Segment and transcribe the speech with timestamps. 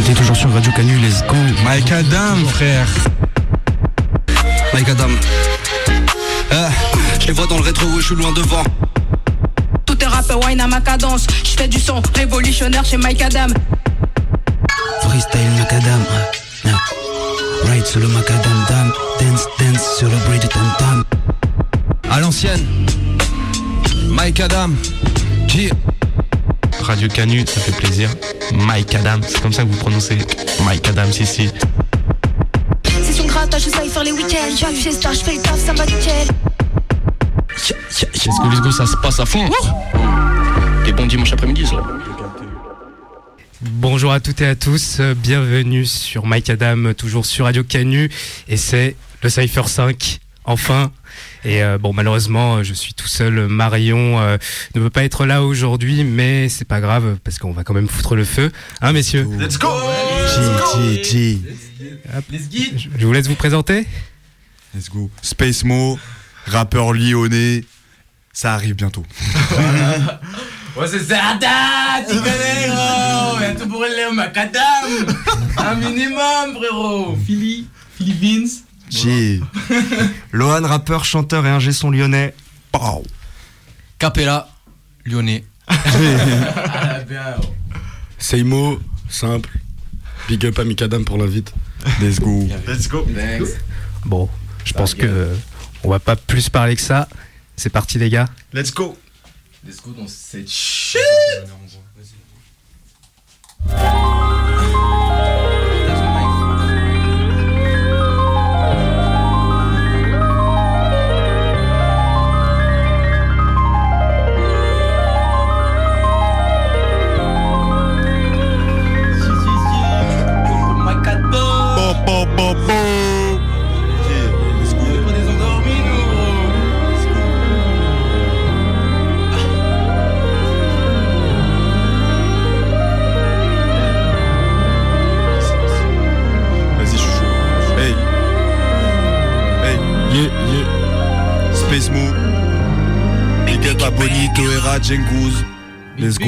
[0.00, 1.36] t'es toujours sur Radio Canu, let's go.
[1.64, 2.88] Mike Adam, frère.
[4.72, 5.08] Mike Adam.
[6.52, 6.68] Euh,
[7.20, 8.64] je les vois dans le rétro, je suis loin devant.
[9.84, 11.26] Tout est rap, wine à ma cadence.
[11.44, 13.48] Je fais du son révolutionnaire chez Mike Adam.
[15.02, 16.04] Freestyle Macadam.
[16.64, 16.78] Yeah.
[17.66, 18.92] Right sur le Macadam Dam.
[19.20, 21.04] Dance, dance sur le bridge tam tam.
[22.10, 22.64] À l'ancienne.
[24.08, 24.70] Mike Adam.
[25.48, 25.70] Qui
[26.82, 28.10] Radio Canu, ça fait plaisir.
[28.52, 30.18] Mike Adam, c'est comme ça que vous prononcez
[30.64, 31.50] Mike Adam ici.
[33.04, 34.56] Session grattage, je sais faire les week-ends.
[34.74, 36.28] Chez Star, je fais le taf, ça va nickel.
[37.52, 39.48] Let's go, let's go, ça se passe à fond.
[40.86, 41.82] Et bon dimanche après-midi, ça.
[43.60, 48.10] Bonjour à toutes et à tous, bienvenue sur Mike Adam, toujours sur Radio Canu,
[48.48, 50.90] et c'est le Cypher 5, enfin.
[51.44, 53.48] Et euh, bon, malheureusement, euh, je suis tout seul.
[53.48, 54.36] Marion euh,
[54.74, 57.88] ne peut pas être là aujourd'hui, mais c'est pas grave parce qu'on va quand même
[57.88, 59.26] foutre le feu, hein, messieurs.
[59.38, 59.68] Let's go
[60.74, 61.40] G, G, G.
[62.16, 62.24] Hop.
[62.30, 63.86] Je je vous laisse vous présenter.
[64.74, 65.10] Let's go.
[65.20, 65.98] Space Mo,
[66.46, 67.64] rappeur lyonnais.
[68.32, 69.04] Ça arrive bientôt.
[70.74, 73.38] Ouais, c'est Sada, tu connais, gros.
[73.38, 74.62] Y'a tout pour le macadam.
[75.58, 77.18] Un minimum, frérot.
[77.26, 78.64] Philly, Philly Vince.
[80.32, 82.34] Lohan, rappeur, chanteur et ingé son lyonnais.
[82.70, 83.02] Pow.
[83.98, 84.48] Capella.
[85.04, 85.44] Lyonnais.
[88.18, 89.50] Seimo, simple.
[90.28, 91.52] Big up à Mikadam pour l'invite.
[92.00, 92.46] Let's go.
[92.66, 93.06] Let's go.
[93.14, 93.58] Thanks.
[94.04, 94.28] Bon,
[94.64, 95.34] je pense que euh,
[95.82, 97.08] on va pas plus parler que ça.
[97.56, 98.28] C'est parti, les gars.
[98.52, 98.96] Let's go.
[99.66, 101.00] Let's go dans cette shit.
[144.92, 145.32] Jenguz.
[145.98, 146.26] Let's go.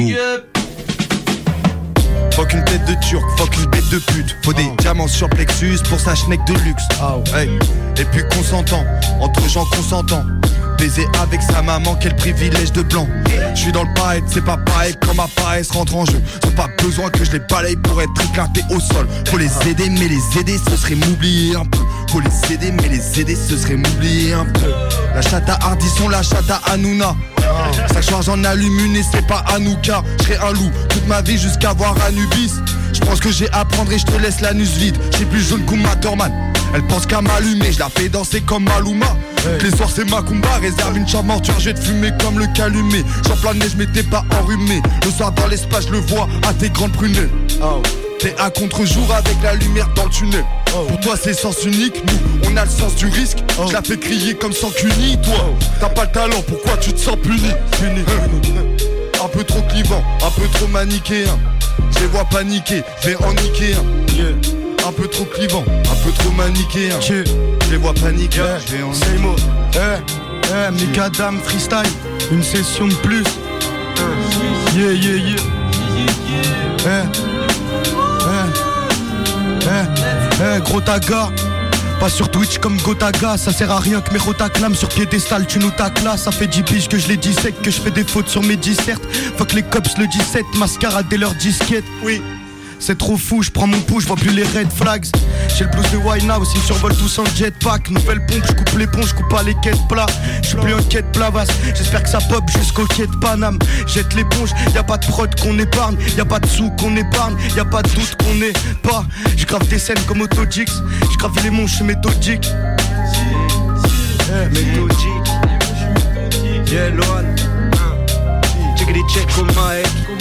[2.31, 4.35] Fuck une tête de turc, fuck une bête de pute.
[4.43, 6.83] Faut des diamants sur plexus pour sa schneck de luxe.
[7.35, 7.47] Hey.
[7.97, 8.83] Et puis consentant,
[9.21, 10.23] entre gens consentants.
[10.79, 13.07] Baiser avec sa maman, quel privilège de blanc.
[13.53, 16.19] Je suis dans le pareil, c'est pas pareil quand ma paresse rentre en jeu.
[16.43, 19.07] J'ai pas besoin que je les balaye pour être éclaté au sol.
[19.27, 21.79] Faut les aider, mais les aider, ce serait m'oublier un peu.
[22.09, 24.71] Faut les aider, mais les aider, ce serait m'oublier un peu.
[25.15, 27.15] La chatte à Hardisson, la chatte à Hanouna.
[27.93, 30.03] Ça charge en allume une et c'est pas Anouka.
[30.19, 32.51] Je serai un loup toute ma vie jusqu'à voir Anubis.
[32.91, 34.97] Je pense que j'ai à prendre et je te laisse l'anus vide.
[35.17, 36.33] J'ai plus jaune qu'Uma Thurman.
[36.73, 39.05] Elle pense qu'à m'allumer, je la fais danser comme Maluma.
[39.61, 42.47] Les soirs c'est ma combat, réserve une chambre mortuaire, je vais te fumer comme le
[42.47, 43.05] calumet.
[43.25, 44.81] J'en planais, je m'étais pas enrhumé.
[45.05, 47.29] Le soir dans l'espace, je le vois à tes grandes prunelles.
[48.19, 50.43] T'es à contre-jour avec la lumière dans le tunnel.
[50.87, 53.37] Pour toi c'est sens unique, nous on a le sens du risque.
[53.67, 55.53] Je la fais crier comme sans cuny, toi.
[55.79, 57.51] T'as pas le talent, pourquoi tu te sens puni?
[57.79, 58.03] Puni.
[59.23, 61.39] Un peu trop clivant, un peu trop manichéen.
[61.95, 64.87] Je les vois paniquer, je vais en niquer un.
[64.87, 66.99] Un peu trop clivant, un peu trop manichéen.
[67.01, 67.23] Je
[67.71, 69.35] les vois paniquer, je vais en C'est mot.
[69.73, 69.79] Eh,
[70.43, 71.89] eh, Mikadam freestyle.
[72.31, 73.23] Une session de plus.
[74.75, 75.41] Yeah, yeah, yeah.
[76.85, 77.03] Eh,
[78.21, 78.49] eh,
[79.63, 81.29] eh, eh, gros taga.
[81.99, 85.59] Pas sur Twitch comme Gotaga, ça sert à rien que mes rotaclames sur piédestal, tu
[85.59, 88.03] nous ta classe, ça fait 10 piges que je les dissèque, que je fais des
[88.03, 89.03] fautes sur mes dissertes.
[89.37, 92.21] Fuck les cops le 17, mascarade dès leur disquette, oui.
[92.79, 95.05] C'est trop fou, je prends mon pouls, je vois plus les red flags.
[95.55, 97.89] J'ai le blues de Winehouse, ils survolent tous en jetpack.
[97.89, 100.05] Nouvelle pompe, je coupe les ponts, je coupe pas les quêtes plats.
[100.41, 103.57] Je suis plus en quête plavasse, j'espère que ça pop jusqu'au quai de Paname.
[103.87, 106.95] Jette l'éponge, y a pas de prod qu'on épargne, y a pas de sous qu'on
[106.95, 109.05] épargne, y a pas de doute qu'on est pas.
[109.35, 110.71] Je grave des scènes comme Autogix,
[111.11, 112.47] je grave les monts, je suis méthodique.
[119.13, 119.29] Check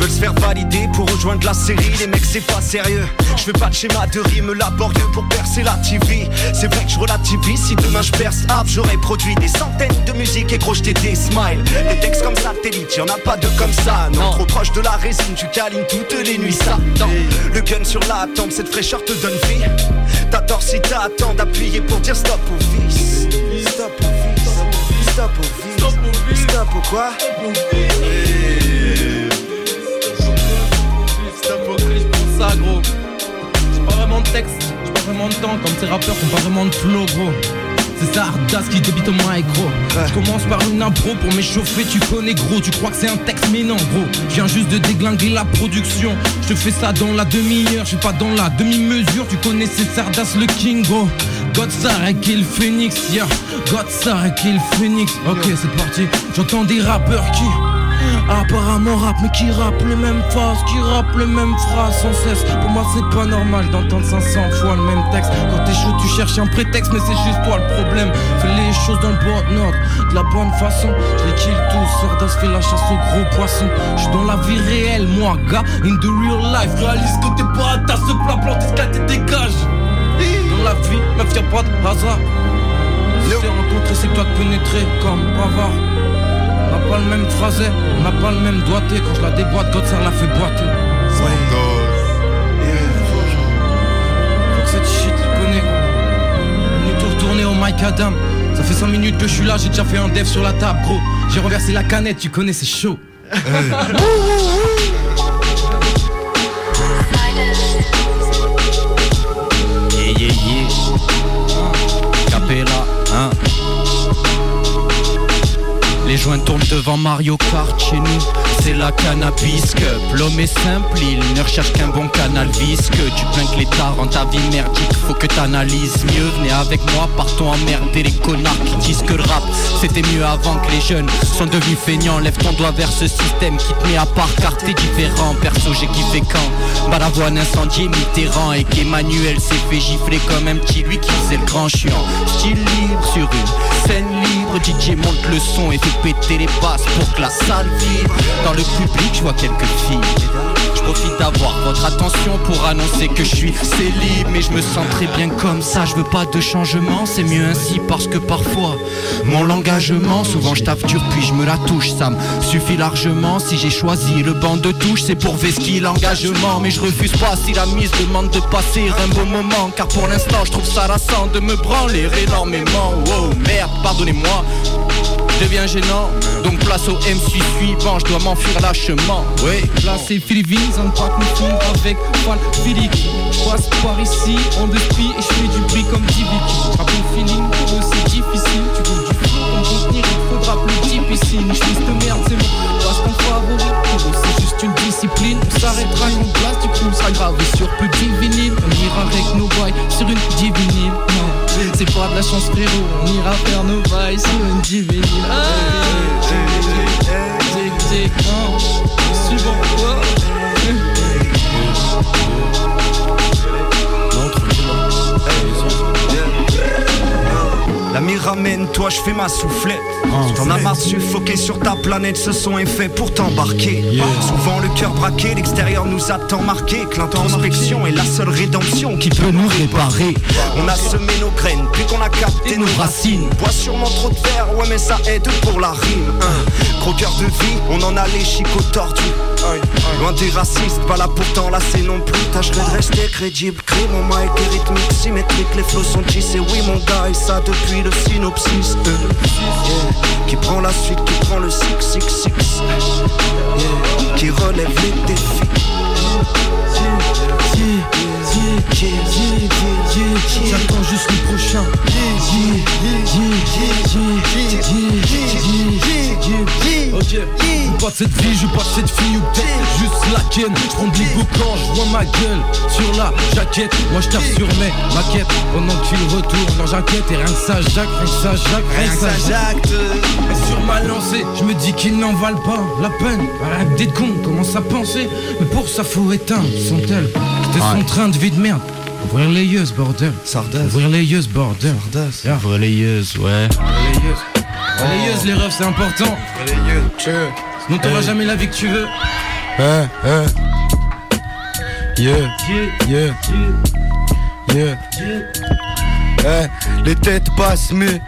[0.00, 1.90] veulent se faire valider pour rejoindre la série.
[1.98, 3.06] Les mecs, c'est pas sérieux.
[3.36, 6.28] Je fais pas de schéma de rime laborieux pour percer la TV.
[6.54, 7.60] C'est vrai que je relativise.
[7.66, 11.62] Si demain je perce hop, j'aurais produit des centaines de musiques et j'étais des smiles.
[11.88, 14.08] Des textes comme satellite, y'en a pas de comme ça.
[14.12, 16.52] Non, trop proche de la résine, tu câlines toutes les nuits.
[16.52, 16.78] Ça.
[17.54, 19.64] Le gun sur la tempe, cette fraîcheur te donne vie.
[20.30, 23.26] T'as tort si t'attends d'appuyer pour dire stop au vice.
[23.66, 24.20] Stop au vice.
[26.88, 27.10] Quoi?
[27.20, 28.69] C'est
[32.40, 32.80] ça, gros.
[33.74, 34.54] J'ai pas vraiment de texte,
[34.84, 37.32] j'ai pas vraiment de temps, comme ces rappeurs qui ont pas vraiment de flow, gros.
[37.98, 39.68] C'est ça, Ardas qui débite au mic, gros.
[40.06, 42.60] Je commence par une impro pour m'échauffer, tu connais, gros.
[42.60, 44.06] Tu crois que c'est un texte, mais non, gros.
[44.30, 46.16] Je viens juste de déglinguer la production.
[46.42, 49.26] Je te fais ça dans la demi-heure, je suis pas dans la demi-mesure.
[49.28, 51.08] Tu connais, c'est Sardas le King, gros.
[51.52, 53.26] Godsar et Kill Phoenix, yeah.
[53.70, 55.12] Godsar et Kill Phoenix.
[55.28, 56.06] Ok, c'est parti.
[56.34, 57.69] J'entends des rappeurs qui.
[58.28, 62.44] Apparemment rap mais qui rappe les mêmes phases, qui rappe les mêmes phrases sans cesse.
[62.44, 65.32] Pour moi c'est pas normal d'entendre 500 fois le même texte.
[65.50, 68.12] Quand t'es chaud tu cherches un prétexte mais c'est juste toi le problème.
[68.38, 69.78] Fais les choses dans le bon ordre,
[70.10, 70.88] de la bonne façon.
[71.18, 73.68] Je les kill tous, Sardas fait la chasse aux gros poissons.
[73.96, 77.58] Je suis dans la vie réelle moi gars, in the real life Réalise que t'es
[77.58, 79.58] pas à ta ce plat planté, ce dégage.
[80.50, 82.18] Dans la vie, meuf y'a pas de hasard.
[83.24, 85.70] Si t'es rencontré c'est que toi de pénétrer comme bavard
[86.90, 87.66] pas le même phrasé,
[87.98, 89.00] on n'a pas le même doigté.
[89.00, 90.64] Quand je la déboîte, God ça la fait boiter.
[94.54, 95.62] Faut que cette shit, tu connais.
[95.62, 98.12] On est tout retourné au Mike Adam.
[98.54, 100.52] Ça fait 5 minutes que je suis là, j'ai déjà fait un dev sur la
[100.52, 100.98] table, gros.
[101.32, 102.98] J'ai renversé la canette, tu connais, c'est chaud.
[109.92, 110.66] Yeah, yeah, yeah.
[112.28, 112.84] Capella,
[113.14, 113.30] hein.
[116.10, 118.20] Les joints tournent devant Mario Kart chez nous.
[118.64, 119.84] C'est la cannabis cup.
[120.12, 122.98] L'homme est simple, il ne recherche qu'un bon canal visque.
[123.16, 124.92] Tu plains que l'état rend ta vie merdique.
[125.06, 126.28] Faut que t'analyses mieux.
[126.38, 129.44] Venez avec moi, partons emmerder les connards qui disent que le rap
[129.80, 132.18] c'était mieux avant que les jeunes sont devenus feignants.
[132.18, 135.36] Lève ton doigt vers ce système qui te met à part car t'es différent.
[135.40, 140.82] Perso, j'ai kiffé quand Balavoine incendié Mitterrand et qu'Emmanuel s'est fait gifler comme un petit
[140.82, 142.04] lui qui faisait le grand chiant.
[142.26, 144.39] Style libre sur une scène libre.
[144.58, 148.14] DJ monte le son et fait péter les basses pour que la salle vibre.
[148.44, 149.98] Dans le public, je vois quelques filles.
[150.74, 154.28] Je profite d'avoir votre attention pour annoncer que je suis célib.
[154.32, 157.06] Mais je me sens très bien comme ça, je veux pas de changement.
[157.06, 158.76] C'est mieux ainsi parce que parfois
[159.24, 161.90] Mon l'engagement, souvent je tape dur puis je me la touche.
[161.90, 165.02] Ça me suffit largement si j'ai choisi le banc de touche.
[165.02, 166.60] C'est pour vesquiller l'engagement.
[166.60, 169.70] Mais je refuse pas si la mise demande de passer un bon moment.
[169.76, 172.94] Car pour l'instant je trouve ça lassant de me branler énormément.
[173.06, 174.39] Wow merde pardonnez-moi
[175.40, 176.10] devient gênant.
[176.44, 179.24] Donc place au MC suivant, je dois m'enfuir lâchement.
[179.44, 181.96] Oui Là c'est un pack me fond avec
[182.26, 182.96] Val Philippe
[183.50, 187.44] passe par ici, en dépit et je fais du bruit comme Divicky J'rappe au feeling,
[187.50, 188.64] pour eux c'est difficile.
[188.74, 192.36] Tu veux du flou comme contenir, il faudra plus difficile Je fais cette merde, c'est
[192.36, 193.64] mon passe-temps favori.
[193.84, 195.38] Pour eux c'est juste une discipline.
[195.46, 199.02] On s'arrêtera en place, du coup on sera gravé sur plus de vinyle On ira
[199.02, 201.28] avec nos bails sur une divinyle Non,
[201.74, 202.86] c'est pas de la chance frérot.
[203.02, 204.60] On ira faire nos bails sur une
[205.30, 205.42] Ah,
[208.26, 208.58] non,
[209.28, 209.96] suivant quoi
[215.82, 215.89] La
[218.00, 219.78] mire ramène, toi je fais ma soufflette.
[220.36, 223.84] T'en as marre de suffoquer sur ta planète, ce son est fait pour t'embarquer.
[224.26, 228.96] Souvent le cœur braqué, l'extérieur nous a tant marqué que l'introspection est la seule rédemption
[228.96, 230.14] qui peut nous réparer.
[230.56, 233.28] On a semé nos graines, puis qu'on a capté nos racines.
[233.38, 236.12] Bois sûrement trop de verre, ouais mais ça aide pour la rime.
[236.22, 236.50] hein.
[236.80, 239.02] Gros cœur de vie, on en a les chicots tordus.
[240.00, 242.20] Loin des racistes, pas là pour t'enlacer non plus.
[242.32, 246.40] Tâcherai de rester crédible, crée mon mic est rythmique, symétrique, les flots sont tissés.
[246.40, 248.76] Oui mon gars, et ça depuis le synopsis.
[248.86, 248.90] euh.
[248.90, 250.26] Yeah.
[250.26, 252.62] Qui prend la suite, qui prend le 666.
[253.58, 254.14] Yeah.
[254.16, 255.40] Qui relève les défis.
[260.50, 261.64] J'attends juste le prochain.
[266.92, 270.20] Ok, je pas de cette vie, je pas de cette fille ou peut-être juste la
[270.30, 270.54] ken.
[270.54, 273.74] Je prends de l'ego quand je vois ma gueule sur la jaquette.
[273.92, 277.10] Moi je tape sur mes maquettes pendant que tu retournes dans jaquette.
[277.10, 279.72] Et rien que ça, Jacques, rien que ça, Jacques, rien que ça, Jacques.
[280.30, 283.26] Et sur ma lancée, je me dis qu'ils n'en valent pas la peine.
[283.44, 285.08] Arrête d'être con, commence à penser.
[285.40, 287.08] Mais pour ça, faut éteindre son tel.
[287.52, 288.60] C'était son train de vie de merde.
[289.04, 290.12] Ouvrir les yeux, ce bordel.
[290.24, 290.66] Sardas.
[290.66, 291.74] Ouvrir les yeux, ce bordel.
[291.90, 292.36] Sardas.
[292.36, 293.48] Ouvre les yeux, ouais
[294.78, 296.16] Les yeux, les refs, c'est important.
[297.66, 298.86] Sinon, t'auras jamais la vie que tu veux.
[299.58, 300.24] Hein, hein.
[301.98, 302.30] Yeah,
[302.88, 303.14] yeah,
[304.54, 304.78] yeah.
[306.24, 306.46] Eh,
[306.84, 308.00] les têtes basses, mais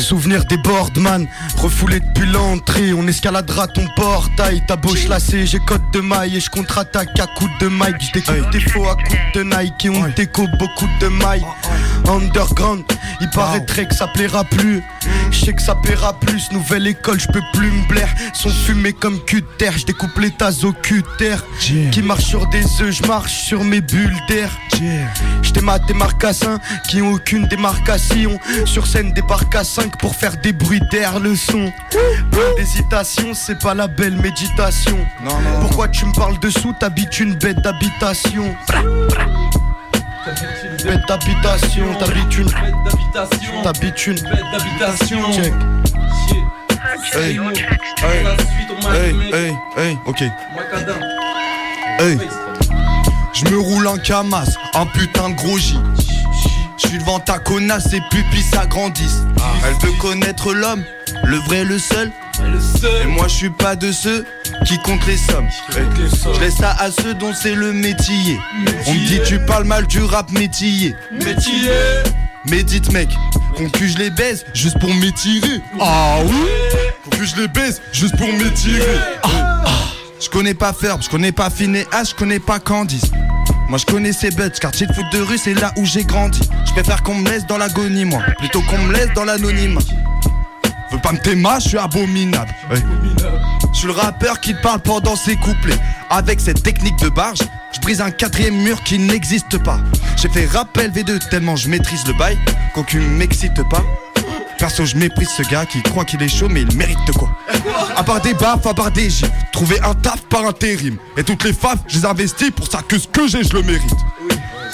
[0.00, 2.92] souvenir des boardman refoulé depuis l'entrée.
[2.92, 5.46] On escaladera ton portail, ta bouche lacée.
[5.46, 7.96] J'ai code de maille et je contre-attaque à coups de mic.
[8.00, 11.46] Je découpe des faux à coups de Nike et on découpe beaucoup de mailles.
[12.08, 12.84] Underground,
[13.20, 14.82] il paraîtrait que ça plaira plus.
[15.30, 18.12] Je sais que ça paiera plus, nouvelle école, je peux plus me blaire.
[18.34, 21.44] Sont fumés comme cul de terre, je découpe les tasses au cul de terre.
[21.92, 24.50] Qui marche sur des œufs, je marche sur mes bulles d'air.
[25.42, 28.38] J'étais maté marcassin qui ont aucune démarcation.
[28.64, 31.72] Sur scène, débarque à 5 pour faire des bruits d'air, le son.
[32.30, 34.98] Plein d'hésitation, c'est pas la belle méditation.
[35.60, 38.54] Pourquoi tu me parles dessous, t'habites une bête d'habitation.
[40.84, 42.50] Bête d'habitation, t'habites une.
[43.62, 44.14] T'habites une.
[44.14, 45.32] Bête d'habitation.
[45.32, 45.52] Check.
[47.14, 47.38] Hey,
[48.92, 50.22] hey, hey, hey, ok.
[51.98, 52.18] Hey.
[53.32, 55.78] Je me roule un camas, un putain de gros J.
[56.76, 59.22] Je suis devant ta connasse, ses pupilles s'agrandissent.
[59.64, 60.84] Elle veut connaître l'homme,
[61.24, 62.10] le vrai, le seul.
[63.02, 64.24] Et moi je suis pas de ceux
[64.66, 65.48] qui comptent les sommes.
[65.70, 68.38] Je laisse ça à ceux dont c'est le métier.
[68.86, 70.94] On me dit tu parles mal du rap métier.
[71.12, 71.70] Métier.
[72.48, 73.10] Médite mec,
[73.56, 75.60] qu'on que je les baise juste pour m'étirer.
[75.78, 76.34] Ah oui
[77.04, 78.98] Qu'on que je les baise juste pour m'étirer.
[79.22, 79.70] Ah, ah.
[80.18, 83.10] Je connais pas Ferb, je connais pas Finéas, je connais pas Candice.
[83.68, 86.40] Moi je connais ces buts, quartier de foot de rue, c'est là où j'ai grandi.
[86.66, 89.80] Je préfère qu'on me laisse dans l'agonie, moi, plutôt qu'on me laisse dans l'anonymat.
[90.90, 92.52] Veux pas me t'aimer, je suis abominable.
[93.72, 95.78] Je suis le rappeur qui parle pendant ses couplets.
[96.10, 97.38] Avec cette technique de barge,
[97.72, 99.78] je brise un quatrième mur qui n'existe pas.
[100.16, 102.36] J'ai fait rappel V2 tellement je maîtrise le bail
[102.74, 103.84] qu'aucune m'excite pas.
[104.58, 107.30] Perso, je méprise ce gars qui croit qu'il est chaud, mais il mérite de quoi?
[107.96, 110.98] À part des baffes, à part des gifs, trouver un taf par intérim.
[111.16, 113.62] Et toutes les faves, je les investis pour ça que ce que j'ai, je le
[113.62, 113.96] mérite.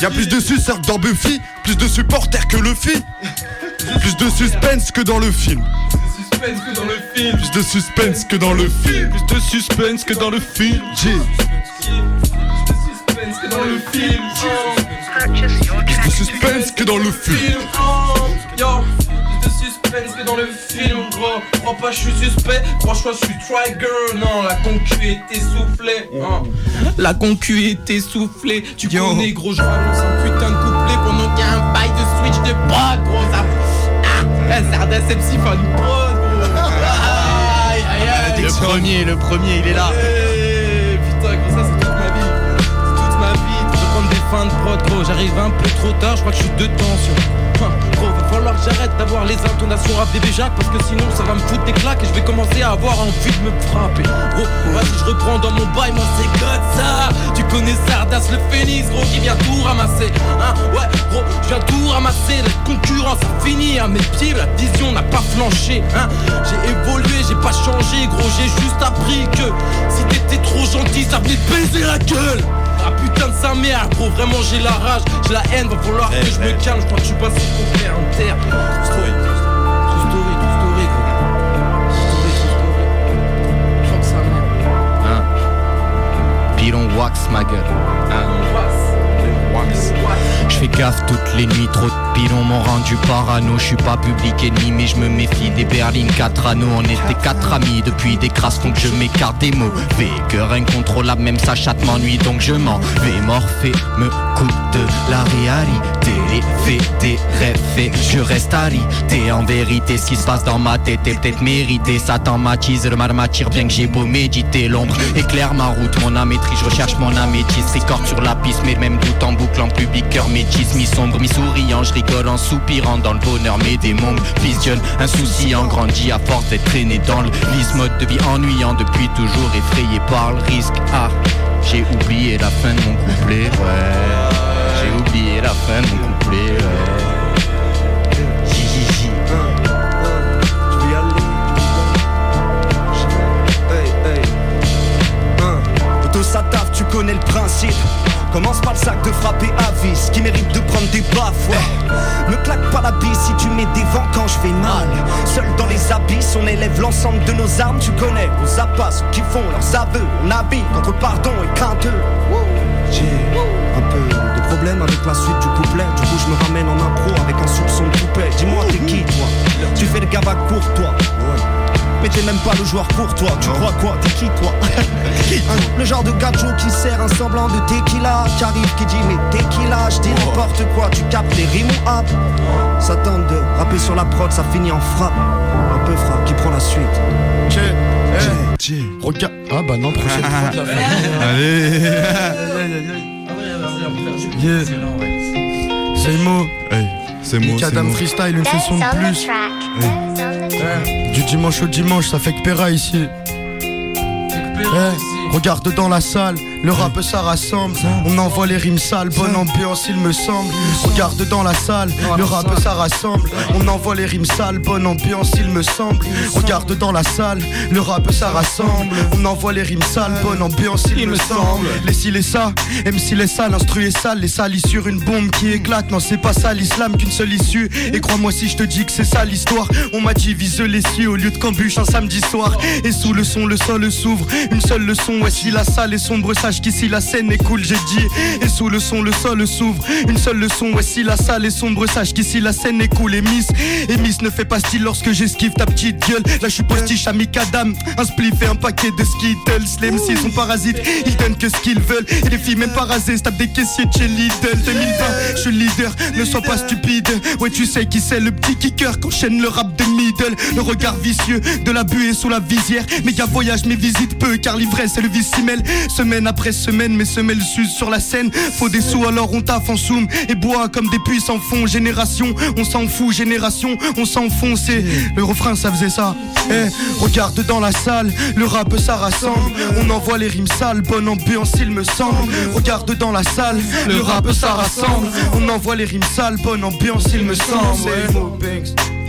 [0.00, 3.00] Y'a plus de suceurs que dans Buffy, plus de supporters que Luffy,
[4.00, 5.64] plus de suspense que dans le film.
[6.16, 7.36] Suspense que dans le film.
[7.38, 9.10] Plus de suspense que dans le film.
[9.10, 10.82] Plus de suspense que dans le film.
[10.96, 11.08] J.
[13.42, 14.22] Que dans le film.
[15.86, 17.36] Plus de suspense que dans le film.
[18.56, 21.40] Plus de suspense que dans le film, gros.
[21.62, 22.62] Crois pas, je suis suspect.
[22.80, 24.18] Franchement, je suis trigger.
[24.18, 26.10] Non, la concu est essoufflée.
[26.22, 26.42] hein.
[26.98, 28.64] La concu est essoufflée.
[28.76, 31.90] Tu connais, gros, je balance un putain de couplet pendant qu'il y a un bail
[31.90, 33.24] de switch de prod, gros.
[34.48, 34.70] Ça.
[34.70, 36.56] Zardas MC fan prod, gros.
[37.70, 38.42] Aïe, aïe, aïe.
[38.42, 39.90] Le premier, le premier, il est là.
[39.94, 42.30] Eh, Putain, gros, ça c'est toute ma vie.
[42.58, 43.62] C'est toute ma vie.
[43.72, 45.04] Je prendre des fins de prod, gros.
[45.04, 47.14] J'arrive un peu trop tard, je crois que je suis de tension.
[48.64, 51.72] J'arrête d'avoir les intonations rap bébé Jacques parce que sinon ça va me foutre des
[51.72, 54.02] claques et je vais commencer à avoir envie de me frapper.
[54.02, 57.08] Gros, vas-y, je reprends dans mon bail, moi c'est comme ça.
[57.34, 60.12] Tu connais Sardas le phénix, gros, qui vient tout ramasser.
[60.40, 62.42] Hein, ouais, gros, je viens tout ramasser.
[62.44, 65.82] La concurrence a fini à mes pieds, la vision n'a pas flanché.
[65.96, 66.08] Hein,
[66.44, 69.52] j'ai évolué, j'ai pas changé, gros, j'ai juste appris que
[69.88, 72.44] si t'étais trop gentil, ça venait baiser la gueule.
[72.86, 76.08] Ah putain de sa mère, gros, vraiment j'ai la rage, j'ai la haine, va falloir
[76.10, 79.35] que je me calme, je crois que je suis passé pour faire un terre.
[91.06, 93.58] Toutes les nuits, trop de pilons m'ont rendu parano.
[93.58, 96.68] Je suis pas public ennemi, mais je me méfie des berlines 4 anneaux.
[96.76, 99.72] On était quatre amis depuis des crasses, donc je m'écarte des mots.
[100.28, 103.20] Cœur incontrôlable, même sa chatte m'ennuie, donc je m'en vais.
[103.26, 106.12] Morphée me coupe de la réalité.
[106.30, 107.56] Les faits, des rêves
[108.10, 109.30] je reste arrêté.
[109.32, 111.98] En vérité, ce qui se passe dans ma tête est peut-être mérité.
[111.98, 114.68] Satan m'attise, le mal m'attire, bien que j'ai beau méditer.
[114.68, 117.74] L'ombre éclaire ma route, mon amétrie, je recherche mon améthyste.
[117.74, 121.82] Record sur la piste, mais même doute en boucle en public, cœur métis, mi-sombre, mi-souriant.
[121.82, 124.80] Je rigole en soupirant dans le bonheur, mes démons visionnent.
[125.00, 129.50] Insouciant, grandi à force d'être traîné dans le lisse mode de vie ennuyant depuis toujours
[129.56, 130.74] effrayé par le risque.
[130.92, 131.08] Ah,
[131.62, 134.30] j'ai oublié la fin de mon couplet, ouais.
[134.78, 137.06] J'ai oublié la fin de mon couplet, ouais.
[145.42, 146.22] Hein.
[146.22, 147.72] Ça taffe, tu connais le principe.
[148.36, 151.48] Commence par le sac de frapper à vis qui mérite de prendre des baffes.
[151.48, 152.28] ouais.
[152.30, 154.86] Me claque pas la bise si tu mets des vents quand je vais mal.
[155.24, 157.78] Seul dans les abysses, on élève l'ensemble de nos armes.
[157.78, 160.04] Tu connais aux appâts ceux qui font leurs aveux.
[160.22, 161.94] On habite entre pardon et crainteux.
[162.92, 163.08] J'ai
[163.74, 165.86] un peu de problème avec la suite du couplet.
[165.96, 168.28] Du coup, je me ramène en impro avec un soupçon de couplet.
[168.36, 169.26] Dis-moi, t'es qui toi?
[169.74, 170.92] Tu fais le gavac pour toi.
[172.06, 173.36] Mais t'es même pas le joueur pour toi.
[173.40, 173.96] Tu crois quoi?
[174.00, 174.54] T'es qui toi?
[175.76, 178.24] Le genre de gajo qui sert un semblant de tequila.
[178.38, 180.88] Qui arrive, qui dit mais tequila, je dis n'importe quoi.
[180.92, 182.06] Tu captes les rimes ou hop
[182.78, 185.14] Ça tente de rapper sur la prod, ça finit en frappe.
[185.74, 186.84] Un peu frappe qui prend la suite.
[189.02, 189.32] Regarde.
[189.50, 190.62] Ah bah non, prochaine fois.
[191.22, 191.80] Allez.
[194.42, 194.64] Yeah.
[195.96, 196.46] C'est le mot.
[196.70, 196.86] Hey,
[197.22, 197.96] c'est moi, c'est Adam moi.
[197.96, 200.45] Freestyle, une session de plus.
[201.12, 203.06] Du dimanche au dimanche, ça fait que Pera ici.
[205.32, 207.78] Regarde dans la salle, le rap ça rassemble.
[208.04, 210.52] On envoie les rimes sales, bonne ambiance il me semble.
[210.84, 213.30] Regarde dans la salle, le rap ça rassemble.
[213.54, 216.04] On envoie les rimes sales, bonne ambiance il me semble.
[216.34, 218.94] Regarde dans la salle, le rap ça rassemble.
[219.12, 221.66] On envoie les rimes sales, bonne ambiance il me semble.
[221.84, 222.52] Les si les ça,
[222.84, 225.90] MC les sales, l'instru est sale, les salis sur une bombe qui éclate.
[225.90, 227.70] Non c'est pas ça l'islam qu'une seule issue.
[227.92, 229.68] Et crois-moi si je te dis que c'est ça l'histoire.
[229.92, 232.56] On m'a dit vise les cieux au lieu de cambuche un samedi soir.
[232.84, 234.26] Et sous le son le sol s'ouvre.
[234.50, 237.64] Une seule leçon, ouais si la salle est sombre, sache qu'ici la scène est cool,
[237.64, 238.06] j'ai dit.
[238.40, 239.82] Et sous le son le sol s'ouvre.
[240.08, 243.16] Une seule leçon, ouais si la salle est sombre, sache qu'ici la scène est cool.
[243.16, 243.48] Et Miss,
[243.88, 246.22] et Miss ne fait pas style lorsque j'esquive ta petite gueule.
[246.40, 249.82] Là je suis postiche à Mikadam, un spliff et un paquet de Skittles.
[249.82, 252.06] Les MC sont parasites, ils donnent que ce qu'ils veulent.
[252.24, 254.62] Et les filles même pas rasées, se tapent des caissiers de chez Lidl.
[254.64, 254.84] 2020,
[255.34, 257.08] je suis leader, ne sois pas stupide.
[257.40, 260.36] Ouais tu sais qui c'est le petit kicker qu'enchaîne le rap de middle.
[260.54, 262.84] Le regard vicieux de la buée sous la visière.
[263.04, 265.32] Méga voyage, mes visites peu, car l'ivresse c'est le vice
[265.88, 268.30] Semaine après semaine, mes semelles s'usent sur la scène.
[268.30, 271.66] Faut des sous, alors on taffe en zoom et boit comme des puits sans fond.
[271.66, 274.68] Génération, on s'en fout, génération, on s'enfonce.
[275.16, 276.14] Le refrain, ça faisait ça.
[276.50, 276.66] Eh,
[277.00, 279.50] regarde dans la salle, le rap ça rassemble.
[279.80, 282.30] On envoie les rimes sales, bonne ambiance, il me semble.
[282.54, 285.08] Regarde dans la salle, le rap ça rassemble.
[285.32, 287.90] On envoie les rimes sales, bonne ambiance, il me semble.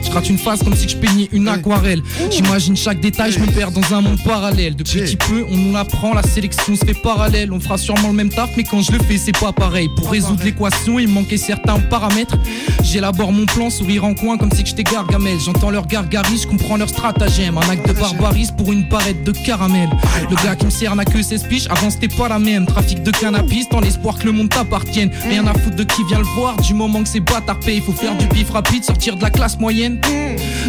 [0.07, 2.01] Je rate une phase comme si je peignais une aquarelle.
[2.31, 4.75] J'imagine chaque détail, je me perds dans un monde parallèle.
[4.75, 7.51] De petit peu, on nous l'apprend, la sélection se fait parallèle.
[7.51, 9.89] On fera sûrement le même taf, mais quand je le fais, c'est pas pareil.
[9.97, 12.37] Pour résoudre l'équation, il manquait certains paramètres.
[12.83, 15.37] J'élabore mon plan, sourire en coin comme si j'étais gargamel.
[15.45, 17.57] J'entends leur gargaris, je comprends leur stratagème.
[17.57, 19.89] Un acte de barbarisme pour une barrette de caramel.
[20.29, 22.65] Le gars qui me sert n'a que 16 piges, avant c'était pas la même.
[22.65, 25.11] Trafic de cannabis dans l'espoir que le monde t'appartienne.
[25.27, 27.91] Rien à foutre de qui vient le voir, du moment que c'est bâtard il faut
[27.91, 29.96] faire du pif rapide, sortir de la classe moyenne.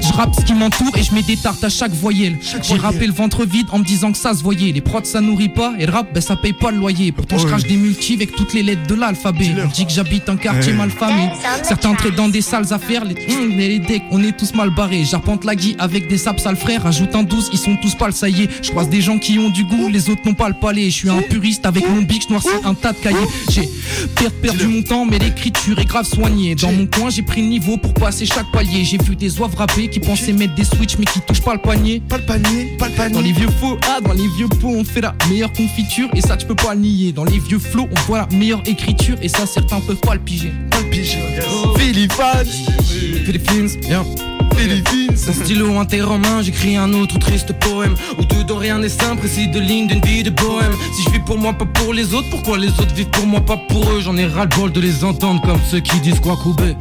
[0.01, 2.37] Je rappe ce qui m'entoure et je mets des tartes à chaque voyelle.
[2.63, 4.73] J'ai rappé le ventre vide en me disant que ça se voyait.
[4.73, 7.13] Les prods ça nourrit pas et le rap ben ça paye pas le loyer.
[7.13, 9.51] Pourtant je crache des multis avec toutes les lettres de l'alphabet.
[9.65, 11.29] On dit que j'habite un quartier mal famé.
[11.63, 13.05] Certains traitent dans des sales affaires.
[13.05, 15.05] Les, hum, mais les decks, on est tous mal barrés.
[15.05, 16.87] J'arpente la guille avec des saps sales frères.
[16.87, 18.49] Ajoute un 12, ils sont tous pas le ça y est.
[18.65, 20.85] Je croise des gens qui ont du goût, les autres n'ont pas le palais.
[20.91, 23.17] Je suis un puriste avec mon bic, je noircis un tas de cahiers.
[23.51, 23.69] J'ai
[24.17, 26.55] per- perdu mon temps, mais l'écriture est grave soignée.
[26.55, 28.85] Dans mon coin, j'ai pris le niveau pour passer chaque palier.
[28.85, 31.61] J'ai vu des oeuvres rapper qui pensaient mettre des switches mais qui touchent pas le
[31.61, 32.01] panier.
[32.09, 33.15] Pas le panier, pas le panier.
[33.15, 36.21] Dans les vieux faux, ah, dans les vieux pots, on fait la meilleure confiture et
[36.21, 37.13] ça tu peux pas le nier.
[37.13, 40.21] Dans les vieux flots, on voit la meilleure écriture et ça certains peuvent pas le
[40.21, 40.53] piger.
[40.71, 41.19] Pas le piger.
[43.69, 44.05] Stylo
[44.41, 44.48] en
[45.89, 47.95] terre en main, j'écris un autre triste poème.
[48.19, 50.73] Où dedans rien n'est simple, précis de lignes d'une vie de bohème.
[50.95, 53.41] Si je vis pour moi, pas pour les autres, pourquoi les autres vivent pour moi,
[53.41, 54.01] pas pour eux?
[54.01, 56.77] J'en ai ras-le-bol de les entendre comme ceux qui disent quoi couper.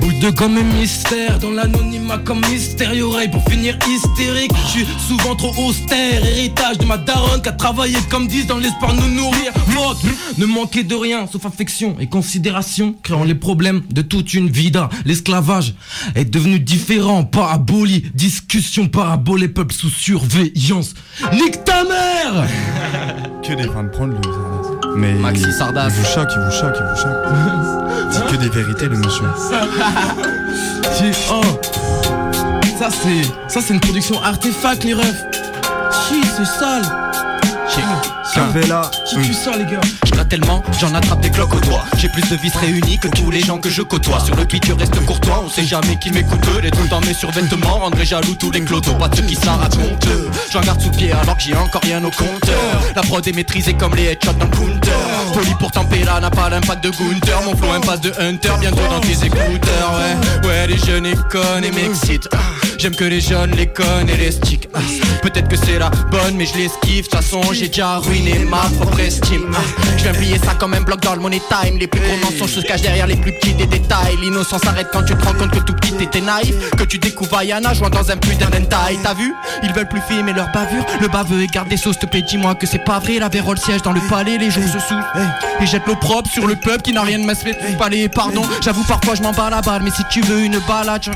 [0.00, 4.86] Boule de gomme et mystère, dans l'anonymat comme mystérieux oreille Pour finir hystérique, je suis
[5.08, 9.00] souvent trop austère Héritage de ma daronne qui a travaillé comme disent dans l'espoir de
[9.00, 9.52] nous nourrir.
[9.68, 9.96] Fuck,
[10.36, 14.88] ne manquer de rien sauf affection et considération Créant les problèmes de toute une vida.
[15.04, 15.74] L'esclavage
[16.14, 16.87] est devenu différent,
[17.30, 20.94] pas aboli Discussion parabole, les peuples sous surveillance
[21.32, 22.46] Nique ta mère
[23.42, 24.94] Que des fins de prendre le Sardas.
[24.96, 25.88] Mais Maxi il- Sardas.
[25.88, 28.10] Il vous choque, il vous choque, il vous choque.
[28.10, 29.24] Dit que des vérités, le monsieur.
[30.98, 31.60] J'ai- oh.
[32.78, 35.24] Ça c'est Ça c'est une production artefact les refs
[36.08, 36.82] Chi c'est sale?
[39.06, 41.84] Qui tue ça les gars Je gratte tellement, j'en attrape des cloques au doigt.
[41.96, 44.20] J'ai plus de vis réunis que tous les gens que je côtoie.
[44.20, 46.46] Sur le beat, tu restes courtois, on sait jamais qui m'écoute.
[46.62, 48.94] Les trucs dans mes survêtements rendraient jaloux tous les clodos.
[48.94, 50.08] Pas ceux qui s'en racontent.
[50.52, 52.80] J'en garde sous pied alors que j'ai encore rien au compteur.
[52.94, 54.90] La prod est maîtrisée comme les headshots dans counter.
[55.32, 57.42] Poli pourtant Pella n'a pas l'impact de Gunther.
[57.44, 60.00] Mon flow impasse de Hunter, bientôt dans tes écouteurs.
[60.42, 62.28] Ouais, ouais, les jeunes et m'excitent.
[62.78, 64.68] J'aime que les jeunes les connent et les sticks.
[64.72, 64.78] Ah,
[65.20, 67.04] Peut-être que c'est la bonne, mais je l'esquive.
[67.06, 69.50] De toute façon, j'ai déjà ruiné ma propre estime.
[69.52, 69.58] Ah,
[69.96, 71.76] Je viens plier ça comme un bloc dans le money time.
[71.78, 74.16] Les plus gros mensonges se cachent derrière les plus petits des détails.
[74.22, 76.54] L'innocence s'arrête quand tu te rends compte que tout petit t'étais naïf.
[76.76, 78.98] Que tu découvres Ayana jouant dans un putain d'entaille.
[79.02, 79.34] T'as vu?
[79.64, 80.84] Ils veulent plus filmer leur bavure.
[81.00, 83.18] Le baveux et garde des sauces, te plaît, dis-moi que c'est pas vrai.
[83.18, 85.04] La vérole siège dans le palais, les jours se soufflent.
[85.60, 87.34] Et jette l'eau propre sur le peuple qui n'a rien de ma
[87.76, 88.08] palais.
[88.08, 89.82] Pardon, j'avoue parfois je m'en bats la balle.
[89.82, 91.10] Mais si tu veux une balade, je-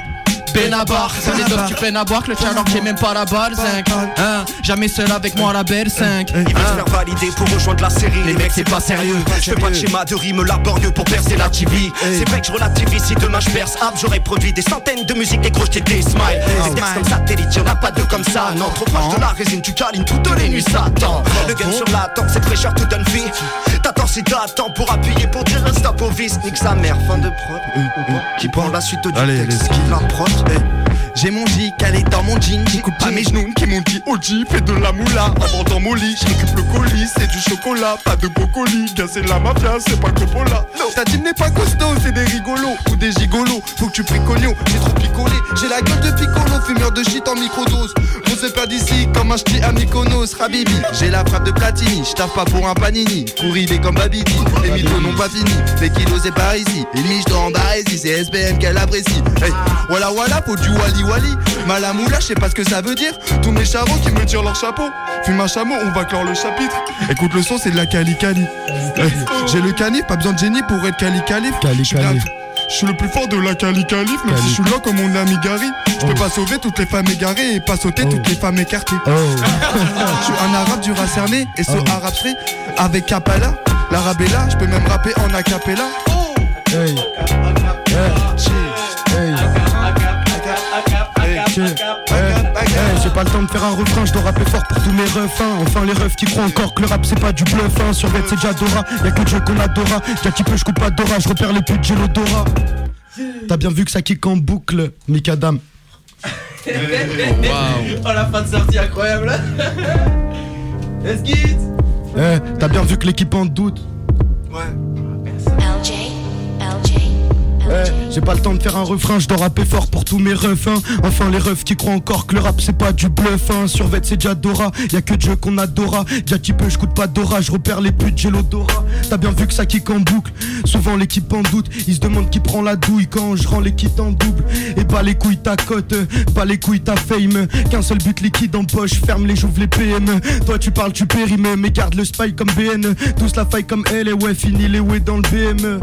[0.52, 3.24] Benabar, ça les tu peines à boire que le alors que j'ai même pas la
[3.24, 7.28] balle 5 hein, Jamais seul avec moi la belle 5 Ils veulent se faire valider
[7.36, 8.22] pour rejoindre la série.
[8.26, 9.16] Les mecs c'est pas sérieux.
[9.40, 12.46] Je fais pas de schéma de rime laborieux pour percer la TV C'est vrai que
[12.46, 13.76] je relativise si demain je perce.
[13.82, 16.42] Hop j'aurais produit des centaines de musiques Des gros j'étais des smiles.
[16.64, 18.52] Des textes comme satellite y'en a pas deux comme ça.
[18.56, 21.22] Non trop proche de la résine tu câlines toutes les nuits Satan.
[21.48, 23.22] Le gun sur la tente cette fraîcheur tout donne vie
[24.06, 26.38] Si t'attends pour appuyer pour dire un stop au vice.
[26.44, 27.60] Nique sa mère fin de prod.
[28.38, 29.62] Qui prend la suite du Allez, texte.
[29.62, 29.80] les skis.
[29.90, 30.28] La prod.
[30.50, 30.81] Eh.
[31.14, 32.64] J'ai mon J calé dans mon jean.
[32.72, 35.32] J'écoute pas mes genoux qui m'ont dit OG, fais de la moula.
[35.40, 38.86] Avant dans mon lit, je récupère le colis, c'est du chocolat, pas de brocoli.
[38.96, 40.66] Gars, c'est la mafia, c'est pas Coppola.
[40.78, 43.62] Non, ta team n'est pas costaud, c'est des rigolos ou des gigolos.
[43.78, 45.36] Faut que tu pries cognon, j'ai trop picolé.
[45.60, 47.94] J'ai la gueule de piccolo, fumeur de shit en microdose.
[48.26, 50.74] On se perd d'ici comme un ch'ti à Mykonos, Rabibi.
[50.98, 53.26] J'ai la frappe de Platini, j'taffe pas pour un panini.
[53.38, 55.52] Courir comme Babidi, les mythos n'ont pas fini.
[55.80, 59.22] Les kilos c'est par ici, les miches en barésie, c'est SPM qu'elle apprécie.
[59.42, 59.52] Hey,
[59.88, 60.70] voilà voilà, faut du
[61.02, 61.66] wali wali.
[61.66, 63.12] Malamoula, je sais pas ce que ça veut dire.
[63.42, 64.90] Tous mes charros qui me tirent leur chapeau.
[65.24, 66.76] Fume un chameau, on va clore le chapitre.
[67.10, 68.46] Écoute le son, c'est de la cali cali.
[68.96, 69.12] Hey,
[69.46, 71.54] J'ai le canif, pas besoin de génie pour être cali calif.
[71.60, 72.24] Cali calif.
[72.68, 74.96] Je suis le plus fort de la Cali Calif, même si je suis là comme
[74.96, 75.68] mon ami Gary.
[76.00, 78.96] Je peux pas sauver toutes les femmes égarées et pas sauter toutes les femmes écartées.
[79.06, 82.34] Je suis un arabe dur à cerner et ce arabe serait
[82.78, 83.54] avec Kapala.
[83.90, 85.84] L'arabe est là, je peux même rapper en acapella.
[86.70, 86.94] Hey.
[93.12, 95.40] Pas le temps de faire un refrain, je dois rapper fort pour tous mes refs
[95.40, 95.58] hein.
[95.60, 97.92] Enfin les refs qui croient encore que le rap c'est pas du bluff hein.
[97.92, 100.00] Sur bête c'est déjà Dora, y'a que Dieu qu'on adora.
[100.24, 102.44] Y'a qui peut je coupe pas Dora, je repère les putes j'ai l'odorat
[103.48, 105.58] T'as bien vu que ça kick en boucle, Mikadam
[106.64, 106.70] Oh
[108.14, 109.32] la fin de sortie incroyable.
[111.04, 111.58] Esquite
[112.16, 113.82] Eh, t'as bien vu que l'équipe en doute.
[114.50, 114.70] LJ,
[115.58, 116.11] LJ,
[118.10, 120.34] J'ai pas le temps de faire un refrain, je dois rapper fort pour tous mes
[120.34, 120.80] refs hein.
[121.02, 123.66] Enfin les refs qui croient encore que le rap c'est pas du bluff hein.
[124.02, 126.04] C'est déjà Dora, y'a que Dieu qu'on adora.
[126.04, 128.84] Petit peu je coûte pas Dora, je repère les putes j'ai l'odorat.
[129.08, 130.32] T'as bien vu que ça kick en boucle.
[130.64, 133.98] Souvent l'équipe en doute, ils se demandent qui prend la douille quand je rends l'équipe
[133.98, 134.44] en double.
[134.76, 135.94] Et pas les couilles ta cote,
[136.34, 137.46] pas les couilles ta fame.
[137.70, 141.06] Qu'un seul but liquide en poche, ferme les j'ouvre les PM Toi tu parles tu
[141.06, 144.68] périmes, mais garde le spy comme BN Tous la faille comme elle et ouais fini
[144.68, 145.80] les ouais dans le BM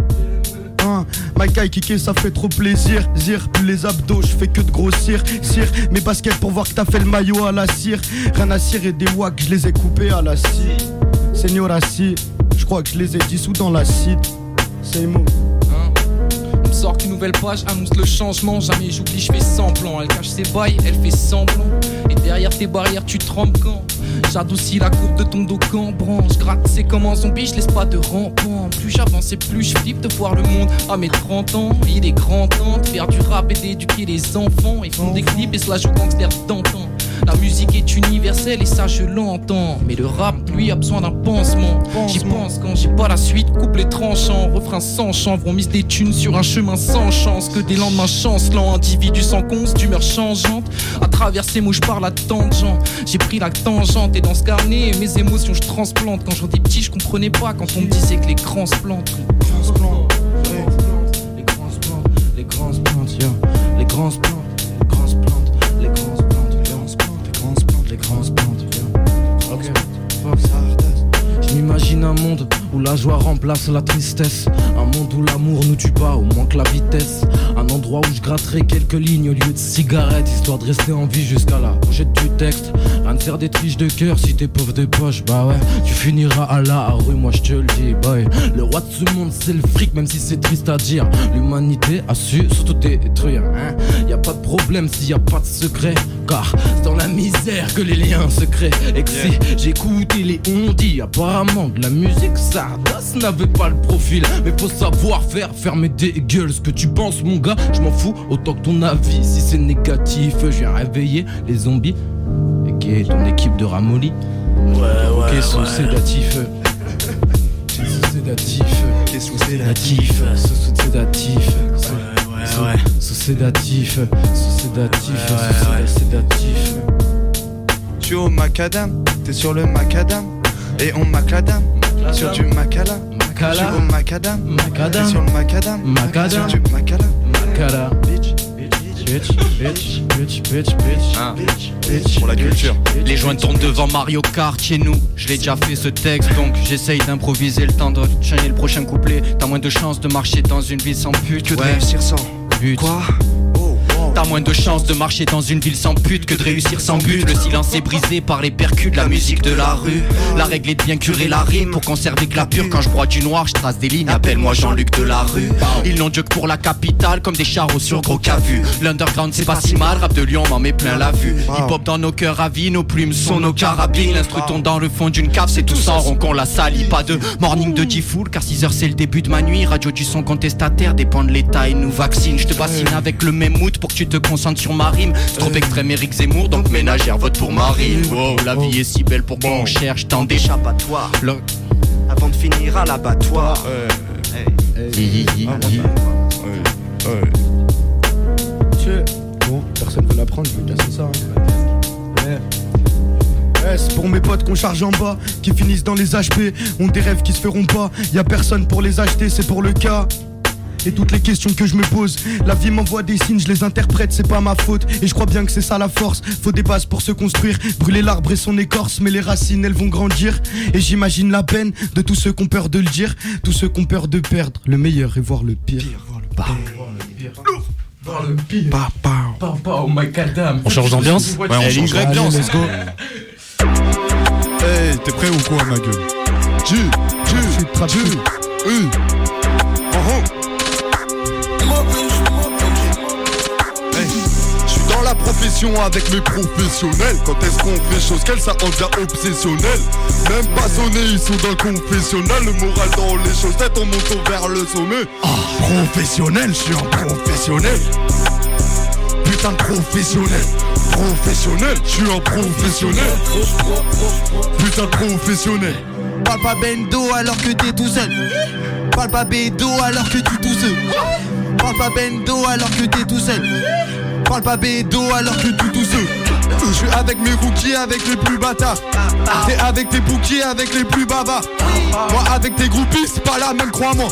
[0.86, 1.06] Hein,
[1.38, 3.08] ma caille kické ça fait trop plaisir.
[3.16, 5.24] Zir, les abdos, je fais que de grossir.
[5.42, 8.00] Cire, mes baskets pour voir que t'as fait le maillot à la cire.
[8.36, 10.78] Rien à cirer des wacks, je les ai coupés à la scie.
[11.34, 12.16] Seigneur assis,
[12.58, 14.20] je crois que je les ai dissous dans l'acide
[14.82, 15.24] C'est mot
[16.70, 18.60] me sort qu'une nouvelle page annonce le changement.
[18.60, 20.02] Jamais j'oublie, je fais semblant.
[20.02, 21.66] Elle cache ses bails, elle fait semblant.
[22.10, 23.82] Et derrière tes barrières, tu trembles quand
[24.34, 26.38] J'adoucis la courbe de ton dos quand branche.
[26.38, 28.70] Gratte, c'est comme un zombie, je laisse pas de rampant.
[28.82, 31.72] Plus j'avance plus je flippe de voir le monde à mes 30 ans.
[31.88, 34.84] Il est grand temps de faire du rap et d'éduquer les enfants.
[34.84, 36.90] Ils font des clips et cela joue gangster d'antan.
[37.30, 39.78] La musique est universelle et ça je l'entends.
[39.86, 41.80] Mais le rap, lui, a besoin d'un pansement.
[42.08, 44.50] J'y pense quand j'ai pas la suite, coupe les tranchants.
[44.52, 47.48] Refrain sans chanvre, on mise des thunes sur un chemin sans chance.
[47.50, 50.66] Que des lendemains chancelants, individus sans cons, d'humeur changeante.
[51.02, 52.10] À travers ces mots, je parle à.
[53.06, 56.22] J'ai pris la tangente et dans ce carnet, mes émotions je transplante.
[56.26, 59.16] Quand j'étais petit, je comprenais pas quand on me disait que les grands se plantent.
[59.18, 60.14] Les grands se plantent,
[61.38, 63.30] les grands se plantent, les grands se plantent, yo.
[63.78, 64.39] les grands se plantent,
[71.90, 74.46] Je m'imagine un monde où la joie remplace la tristesse.
[74.78, 77.22] Un monde où l'amour nous tue pas, au moins que la vitesse.
[77.58, 81.06] Un endroit où je gratterai quelques lignes au lieu de cigarettes, histoire de rester en
[81.06, 82.72] vie jusqu'à la pochette du texte.
[83.04, 85.56] Rien de faire des triches de cœur si t'es pauvre de poche, bah ouais.
[85.86, 88.26] Tu finiras à la rue, moi je te le dis, boy.
[88.56, 91.10] Le roi de ce monde, c'est le fric, même si c'est triste à dire.
[91.34, 93.76] L'humanité a su s'auto-détruire, hein.
[94.08, 95.96] Y a pas de problème s'il y a pas de secret.
[96.28, 98.70] Car c'est dans la misère que les liens se créent.
[98.96, 103.76] Et que si j'écoutais les on dit, apparemment que la musique Sardas n'avait pas le
[103.78, 104.22] profil.
[104.44, 106.52] Mais faut savoir faire, fermer des gueules.
[106.52, 109.24] Ce que tu penses, mon gars, je m'en fous autant que ton avis.
[109.24, 111.96] Si c'est négatif, je viens réveiller les zombies.
[112.68, 114.12] Et qui est ton équipe de ramolli
[114.58, 115.32] Ouais, ouais.
[115.32, 116.38] Qui sous sédatif.
[117.72, 118.84] Sous sédatif.
[119.06, 120.22] Qui sous sédatif.
[120.36, 121.38] Sous sédatif.
[121.38, 122.80] Ouais, ouais.
[123.00, 124.00] Sous sédatif.
[124.34, 125.16] Sous sédatif.
[125.88, 126.76] Sous sédatif.
[128.02, 130.26] Je suis au macadam, t'es sur le macadam.
[130.80, 131.62] Et on macadam,
[132.14, 132.98] sur du macala.
[133.40, 135.08] Je suis au macadam, Macadam.
[135.08, 135.82] sur le macadam.
[135.84, 136.50] Macadam.
[136.50, 137.06] Sur du macala.
[137.32, 137.90] Makala.
[138.08, 138.36] Bitch,
[139.06, 141.18] bitch, bitch, bitch, bitch, bitch.
[141.18, 141.36] Hein.
[142.18, 142.76] Pour la culture.
[143.06, 144.96] Les joints tournent devant Mario Kart chez nous.
[145.16, 148.84] Je l'ai déjà fait ce texte, donc j'essaye d'improviser le temps de chaîner le prochain
[148.86, 149.22] couplet.
[149.40, 152.18] T'as moins de chances de marcher dans une ville sans pute que de réussir sans
[152.60, 152.76] but.
[152.78, 153.02] Quoi?
[154.22, 156.98] T'as moins de chances de marcher dans une ville sans pute que de réussir sans
[156.98, 157.26] but.
[157.26, 160.04] Le silence est brisé par les percus de la musique de la rue.
[160.36, 162.66] La règle est de bien curer la rime pour conserver que la pure.
[162.70, 164.10] Quand je broie du noir, je trace des lignes.
[164.10, 165.50] Appelle-moi Jean-Luc de la rue.
[165.86, 168.62] Ils n'ont Dieu que pour la capitale, comme des charros sur gros cavu.
[168.82, 171.38] L'underground c'est pas si mal, rap de Lyon m'en met plein la vue.
[171.58, 174.16] Hip hop dans nos cœurs à vie, nos plumes sont nos carabines.
[174.16, 176.84] L'instru tombe dans le fond d'une cave, c'est tout sans rond qu'on la salit.
[176.84, 179.66] Pas de morning de D-Fool, car 6 heures c'est le début de ma nuit.
[179.66, 182.38] Radio du son contestataire dépend de l'état et nous vaccine.
[182.38, 185.14] Je te bassine avec le même mood pour que tu te concentres sur ma rime.
[185.38, 188.06] Trop extrême Eric Zemmour, donc ménagère vote pour Marine.
[188.12, 191.12] Wow, la vie est si belle pour qu'on cherche tant d'échappatoires.
[192.10, 193.64] Avant de finir à l'abattoir.
[199.48, 201.04] Bon, personne veut l'apprendre, je veux dire c'est ça.
[201.04, 202.38] hein.
[203.64, 206.88] Ouais, c'est pour mes potes qu'on charge en bas, qui finissent dans les HP, ont
[206.88, 209.74] des rêves qui se feront pas, y a personne pour les acheter, c'est pour le
[209.74, 210.08] cas.
[210.86, 212.16] Et toutes les questions que je me pose,
[212.46, 214.86] la vie m'envoie des signes, je les interprète, c'est pas ma faute.
[215.02, 216.22] Et je crois bien que c'est ça la force.
[216.42, 219.74] Faut des bases pour se construire, brûler l'arbre et son écorce, mais les racines elles
[219.74, 220.42] vont grandir.
[220.74, 223.70] Et j'imagine la peine de tous ceux qui ont peur de le dire, tous ceux
[223.70, 225.84] qui ont peur de perdre le meilleur et voir le pire.
[226.38, 226.46] Bah.
[228.04, 228.70] Voir le pire.
[228.70, 232.36] Papa, oh my god, On change d'ambiance Ouais, on change d'ambiance.
[232.36, 232.60] let's go.
[234.62, 236.06] Hey, t'es prêt ou quoi, ma gueule?
[236.66, 236.76] Tu,
[237.26, 239.39] tu, tu,
[245.10, 247.18] la profession avec mes professionnels.
[247.26, 249.80] Quand est-ce qu'on fait chose qu'elle, ça en devient obsessionnel.
[250.30, 252.44] Même pas sonné, ils sont dans le confessionnal.
[252.46, 255.06] Le moral dans les chaussettes, on monte vers le sommet.
[255.24, 255.28] Ah,
[255.62, 257.80] professionnel, je suis un professionnel.
[259.26, 260.46] Putain de professionnel.
[260.92, 263.12] Professionnel, je suis un professionnel.
[264.60, 265.76] Putain de professionnel.
[266.24, 268.12] Parle pas bendo alors que t'es tout seul.
[268.92, 270.76] Parle pas bédo alors que tu tout seul.
[271.58, 273.42] Parle pas bendo alors que t'es tout seul.
[274.26, 276.19] Parle pas bédo alors que tu tout seul.
[276.68, 278.78] Je suis avec mes rookies, avec les plus bâtards.
[279.48, 281.42] T'es avec tes bouquiers, avec les plus bavards.
[282.12, 284.10] Moi avec tes groupies, c'est pas la même, crois-moi.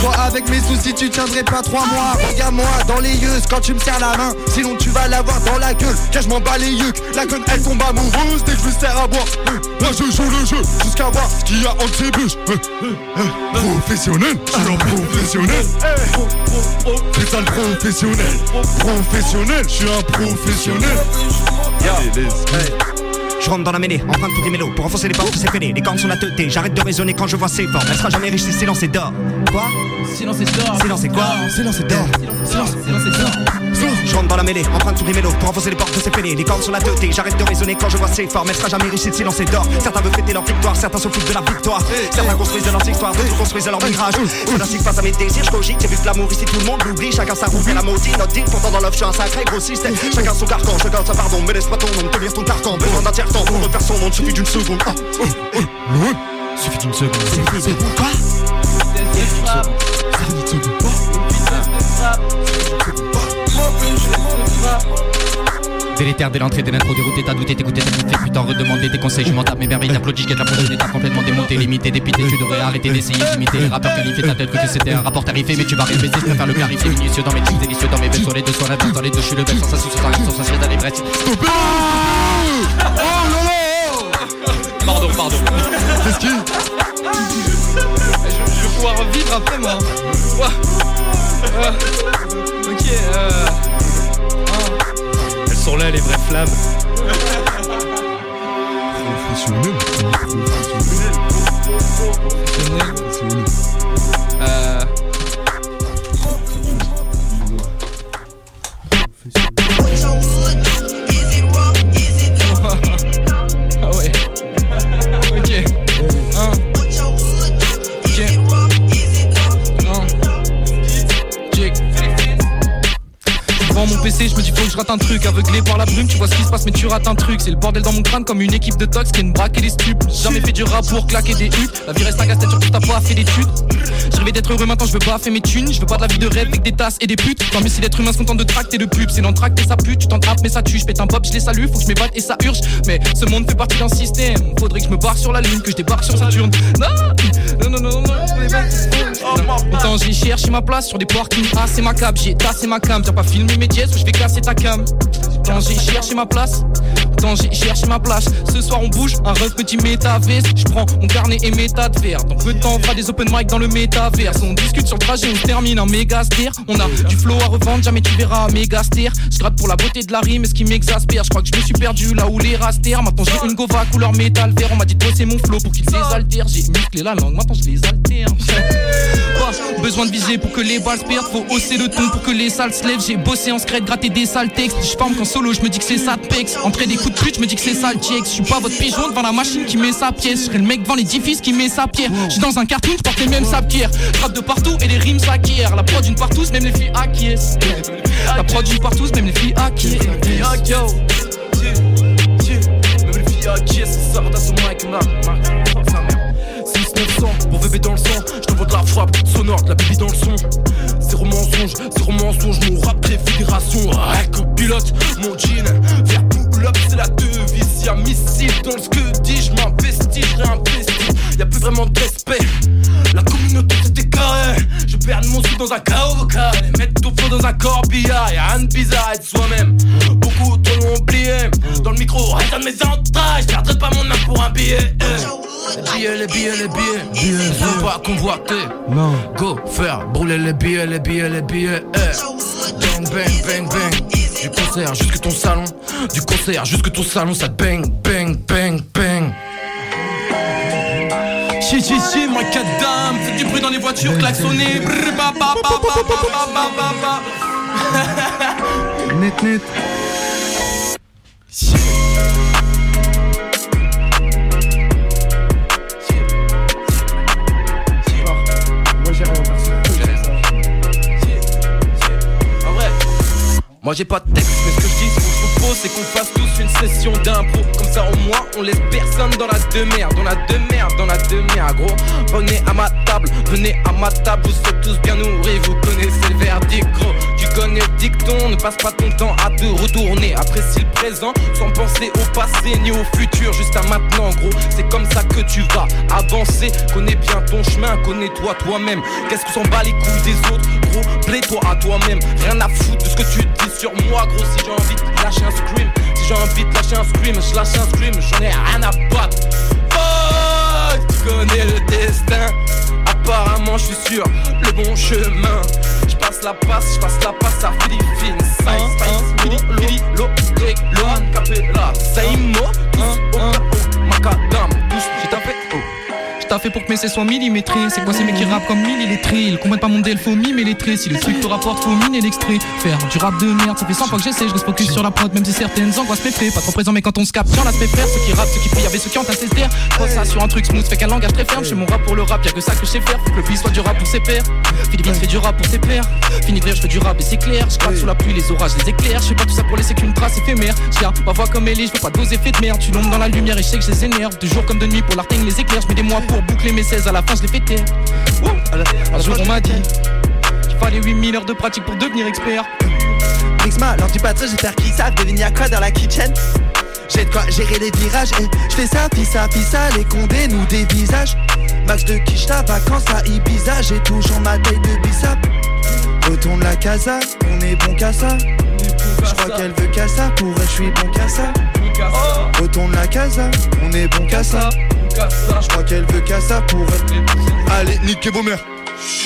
[0.00, 2.16] Toi avec mes soucis, tu tiendrais pas trois mois.
[2.28, 4.32] Regarde-moi dans les yeux quand tu me serres la main.
[4.52, 5.94] Sinon tu vas l'avoir dans la gueule.
[6.12, 7.02] Car je m'en bats les yucks.
[7.14, 9.24] La conne elle tombe amoureuse dès que je lui sers à boire.
[9.48, 12.00] Euh, Là je joue le jeu jusqu'à voir ce qu'il y a entre.
[12.00, 12.56] Euh, euh,
[13.18, 15.66] euh, Professionnel, je suis un professionnel.
[17.12, 18.38] Putain de professionnel.
[18.78, 20.98] Professionnel, je suis un professionnel.
[23.40, 25.72] Je rentre dans la mêlée, emprunte tous les mélos Pour enfoncer les portes, c'est fêlé,
[25.74, 27.86] les cornes sont la teuté J'arrête de raisonner quand je vois ces formes.
[27.88, 29.12] Elle sera jamais riche si silence est d'or.
[29.50, 29.62] Quoi?
[30.14, 30.78] Silence et d'or.
[30.80, 32.06] Silence et quoi Silence et d'or.
[32.44, 33.59] Silence, silence et d'or.
[34.04, 36.34] Je rentre dans la mêlée, emprunte tous les mélos Pour enfoncer les portes, c'est fêlé,
[36.34, 38.68] les cornes sont la teuté J'arrête de raisonner quand je vois ces formes Elle sera
[38.68, 39.66] jamais riche si silence est d'or.
[39.82, 41.80] Certains veulent fêter leur victoire, certains se foutent de la victoire.
[42.12, 44.14] Certains construisent leur histoire, d'autres construisent leur mirage.
[44.50, 45.80] Je n'incite pas à mes désirs, je cogite.
[45.80, 47.12] J'ai vu que l'amour ici tout le monde l'oublie.
[47.12, 49.86] Chacun sa roue la maudit Notre deal, pourtant dans l'offre, je suis un sacré grossiste.
[50.14, 51.42] Chacun son carcan, je garde sa pardon.
[51.46, 52.76] Mais laisse pas ton nom tenir ton carcan.
[52.76, 54.12] Besoin d'un tiers-temps pour refaire son nom.
[54.12, 54.82] Suffit d'une seconde.
[54.88, 55.60] Oh, oh,
[55.94, 56.12] loin.
[56.56, 57.14] Suffit d'une seconde.
[66.00, 69.26] Délétère dès l'entrée, dès l'intro, dérouté, t'as douté, t'écouté, t'as kiffé, putain, redemander tes conseils,
[69.26, 72.22] je m'en tape mes merveilles, t'applaudis, je guette la prochaine étape complètement démontée, limité, dépité,
[72.26, 75.56] tu devrais arrêter d'essayer d'imiter les rappeurs qualifiés, ta tête que c'était un rapport tarifé,
[75.56, 78.08] mais tu vas répéter, je préfère le clarifier, minutieux dans mes titres, délicieux dans mes
[78.08, 80.08] belles sur les deux, sur la dans les deux, je suis le bel, sensation, sur
[80.08, 80.92] la sensation, dans les vrais.
[84.86, 85.36] Pardon, pardon.
[86.04, 86.32] Qu'est-ce qui Je,
[88.62, 89.76] vais pouvoir vivre après moi.
[92.70, 93.69] Ok, euh.
[95.60, 96.48] Sont là, les vraies flammes.
[99.28, 99.74] Professionnel.
[102.22, 103.44] Professionnel.
[104.40, 104.84] Euh.
[124.80, 125.26] Rate un truc.
[125.26, 127.40] Aveuglé par la brume, tu vois ce qui se passe, mais tu rates un truc.
[127.40, 129.70] C'est le bordel dans mon crâne comme une équipe de tox qui aime braquer les
[129.70, 130.02] stupes.
[130.08, 131.82] J'ai Jamais fait du rap pour claquer des huttes.
[131.86, 133.48] La vie reste un casse-tête, surtout t'as pas fait d'études.
[134.16, 135.72] Rêvé d'être heureux, maintenant je veux pas faire mes thunes.
[135.72, 137.42] Je veux pas de la vie de rêve avec des tasses et des putes.
[137.50, 139.10] Tant mieux si l'être humain se contente de tracter de pub.
[139.10, 140.78] C'est l'entracte et ça pue, tu t'entrappes, mais ça tue.
[140.78, 142.60] Je pète un pop, je les salue, faut que je m'évade et ça urge.
[142.86, 144.36] Mais ce monde fait partie d'un système.
[144.58, 146.50] Faudrait que je me barre sur la lune, que je débarque sur Saturne.
[146.78, 148.20] Non, non, non, non, non.
[148.38, 149.00] mecs.
[149.72, 151.46] Autant j'ai cherché ma place sur des parkings.
[151.56, 153.02] Ah, c'est ma cab, j'ai tassé ma cam.
[153.02, 154.69] T'as pas filmé mes dièses ou je vais casser ta cam.
[154.76, 155.29] them.
[155.44, 156.62] Quand j'ai cherché ma place,
[157.20, 158.26] quand j'ai cherché ma place.
[158.52, 160.44] Ce soir on bouge, un rêve petit métaverse.
[160.54, 162.24] Je prends mon carnet et mes tas de verre.
[162.24, 164.38] Dans peu de temps on fera des open mic dans le métaverse.
[164.42, 166.50] On discute sur le trajet, on termine en méga ster.
[166.68, 169.10] On a du flow à revendre, jamais tu verras un méga ster.
[169.30, 171.24] Je gratte pour la beauté de la rime et ce qui m'exaspère.
[171.24, 173.02] Je crois que je me suis perdu là où les rasters.
[173.02, 174.68] Maintenant j'ai une gova couleur métal vert.
[174.72, 176.46] On m'a dit de bosser mon flow pour qu'il désaltère.
[176.48, 177.80] J'ai musclé la langue, maintenant je les.
[177.80, 177.92] Pas
[179.82, 181.26] besoin de viser pour que les balles perdent.
[181.26, 183.04] Faut hausser le ton pour que les salles se lèvent.
[183.06, 184.76] J'ai bossé en secret, gratter des sales textes.
[184.82, 186.56] Je qu'en solo, je me dis que c'est ça pex.
[186.64, 188.58] Entrer des coups de pute, je me dis que c'est ça le Je suis pas
[188.58, 190.50] votre pigeon devant la machine qui met sa pièce.
[190.52, 192.10] Je le mec devant l'édifice qui met sa pierre.
[192.24, 193.90] Je suis dans un cartoon, je porte les mêmes sapières.
[194.14, 195.76] Frappe de partout et les rimes s'acquièrent.
[195.76, 197.58] La prod d'une partout, même les filles acquiescent.
[198.36, 200.04] La prod d'une partout, même les filles acquiescent.
[200.04, 200.14] Même
[203.14, 204.10] les filles acquiescent,
[207.50, 207.58] t'as son mic, là.
[207.58, 209.96] 6 pour bébé dans le sang, je t'envoie de la frappe sonore, de la bibi
[209.96, 210.36] dans le son.
[211.00, 213.90] Zéro mensonge, zéro mensonge, mon rap préfiguration.
[213.90, 215.64] Ouais, pilote, mon jean,
[216.04, 217.84] vers pull up, c'est la devise.
[217.84, 221.38] Y'a missile dans ce que dis, je m'investis, je.
[221.38, 222.46] Y'a plus vraiment de respect.
[223.14, 224.56] La communauté c'était carré.
[225.04, 226.52] Perds mon sou dans un chaos vocal.
[226.56, 228.32] Et mettre tout faux dans un corbillard.
[228.32, 229.76] Y'a rien de bizarre être soi-même.
[230.16, 231.50] Beaucoup trop l'ont oublié.
[231.82, 233.42] Dans le micro, reste dans mes entrailles.
[233.42, 234.96] Je perdrai pas mon âme pour un billet.
[235.76, 237.04] Les billets, les billets, les billets.
[237.12, 238.66] Billets, sont pas convoités.
[238.88, 239.12] Non.
[239.36, 241.82] Go faire brûler les billets, les billets, les billets.
[242.80, 244.10] Bang, bang, bang, bang.
[244.40, 245.64] Du concert jusque ton salon.
[246.12, 249.32] Du concert jusque ton salon, ça bang, bang, bang, bang.
[251.60, 253.16] Chi chi chi, moi cadam,
[253.80, 254.80] les voitures, klaxonnez.
[259.20, 259.62] Net net.
[273.82, 275.19] Moi j'ai pas de texte, mais ce que je dis,
[275.74, 277.62] c'est qu'on fasse tous une session d'impro.
[277.76, 281.18] Comme ça, au moins, on laisse personne dans la demeure, dans la demeure, dans la
[281.18, 281.96] demeure, gros.
[282.32, 286.28] Venez à ma table, venez à ma table, vous êtes tous bien nourris, vous connaissez
[286.30, 287.14] le verdict, gros.
[287.54, 290.34] Connais le dicton, ne passe pas ton temps à te retourner.
[290.34, 294.50] Apprécie le présent, sans penser au passé ni au futur, juste à maintenant, gros.
[294.70, 296.70] C'est comme ça que tu vas avancer.
[296.94, 299.02] Connais bien ton chemin, connais-toi toi-même.
[299.28, 301.20] Qu'est-ce qu'on s'en bat les couilles des autres, gros?
[301.26, 304.64] Plais-toi à toi-même, rien à foutre de ce que tu dis sur moi, gros, si
[304.64, 305.90] j'ai envie de lâcher un scream.
[306.14, 308.90] Si j'ai envie de lâcher un scream, je lâche un scream, j'en ai rien à
[309.14, 309.38] battre.
[309.90, 312.46] Fuck, tu connais le destin.
[313.06, 314.24] Apparemment, je suis sur
[314.70, 315.62] le bon chemin.
[316.08, 318.38] Je passe la passe, je passe la passe à Philippines.
[318.58, 321.92] Size, Lili, Lo, Lo, Capella.
[322.14, 324.70] Saimo, tous au macadam,
[326.50, 328.82] T'as fait pour que mes C soient millimétrés C'est quoi ces mecs qui rappent comme
[328.82, 331.84] mille illettrés Ils comprennent pas mon delpho mime et lettré Si le truc te rapporte
[331.84, 332.58] faut miner l'extrait.
[332.80, 334.48] Faire du rap de merde ça fait 100 fois que j'essaie.
[334.48, 337.02] Je reste focus sur la prod même si certaines angoisses m'effraient Pas trop présent mais
[337.02, 339.10] quand on se capte sur l'aspect frère Ceux qui rappent, ceux qui prient, avec ceux
[339.10, 341.64] qui ont un CSDR Trop ça sur un truc smooth fait qu'un langage très ferme.
[341.64, 343.20] Chez mon rap pour le rap y'a que ça que je sais faire.
[343.24, 344.42] Faut que le beat soit du rap pour ses pairs
[344.90, 346.04] Philippe fait du rap pour ses pairs
[346.44, 347.68] Fini de je fais du rap et c'est clair.
[347.70, 349.22] Je sous la pluie les orages les éclairs.
[349.22, 350.74] Je fais pas tout ça pour laisser qu'une trace éphémère.
[350.90, 352.80] Tiens ma voix comme Ellie je pas effets de merde.
[352.80, 354.36] Tu dans la lumière et je sais que je les énerve.
[354.38, 356.82] De jour comme de nuit pour les éclairs Je mets des mois pour boucler mes
[356.82, 357.76] 16 à la fin je l'ai fêté
[359.12, 359.82] Un jour on m'a dit
[360.68, 362.64] Qu'il fallait 8000 heures de pratique pour devenir expert
[363.62, 366.32] Rixma, lors du patron, j'ai faire qui savent deviner à quoi dans la kitchen?
[367.08, 370.04] J'ai de quoi gérer les virages, et je fais ça, pis ça, pis ça, les
[370.04, 371.36] condés nous des visages.
[371.86, 375.38] Max de Kishta, vacances à Ibiza, j'ai toujours ma taille de bissap.
[376.30, 377.18] Retourne la casa,
[377.50, 378.38] on est bon qu'à ça.
[378.38, 381.52] Je crois qu'elle veut qu'à ça, pour elle, je suis bon qu'à ça.
[382.60, 383.50] Retourne la casa,
[383.82, 384.70] on est bon qu'à ça.
[385.16, 386.86] Je crois qu'elle veut qu'à ça pour.
[387.70, 388.64] Allez, niquez vos mères.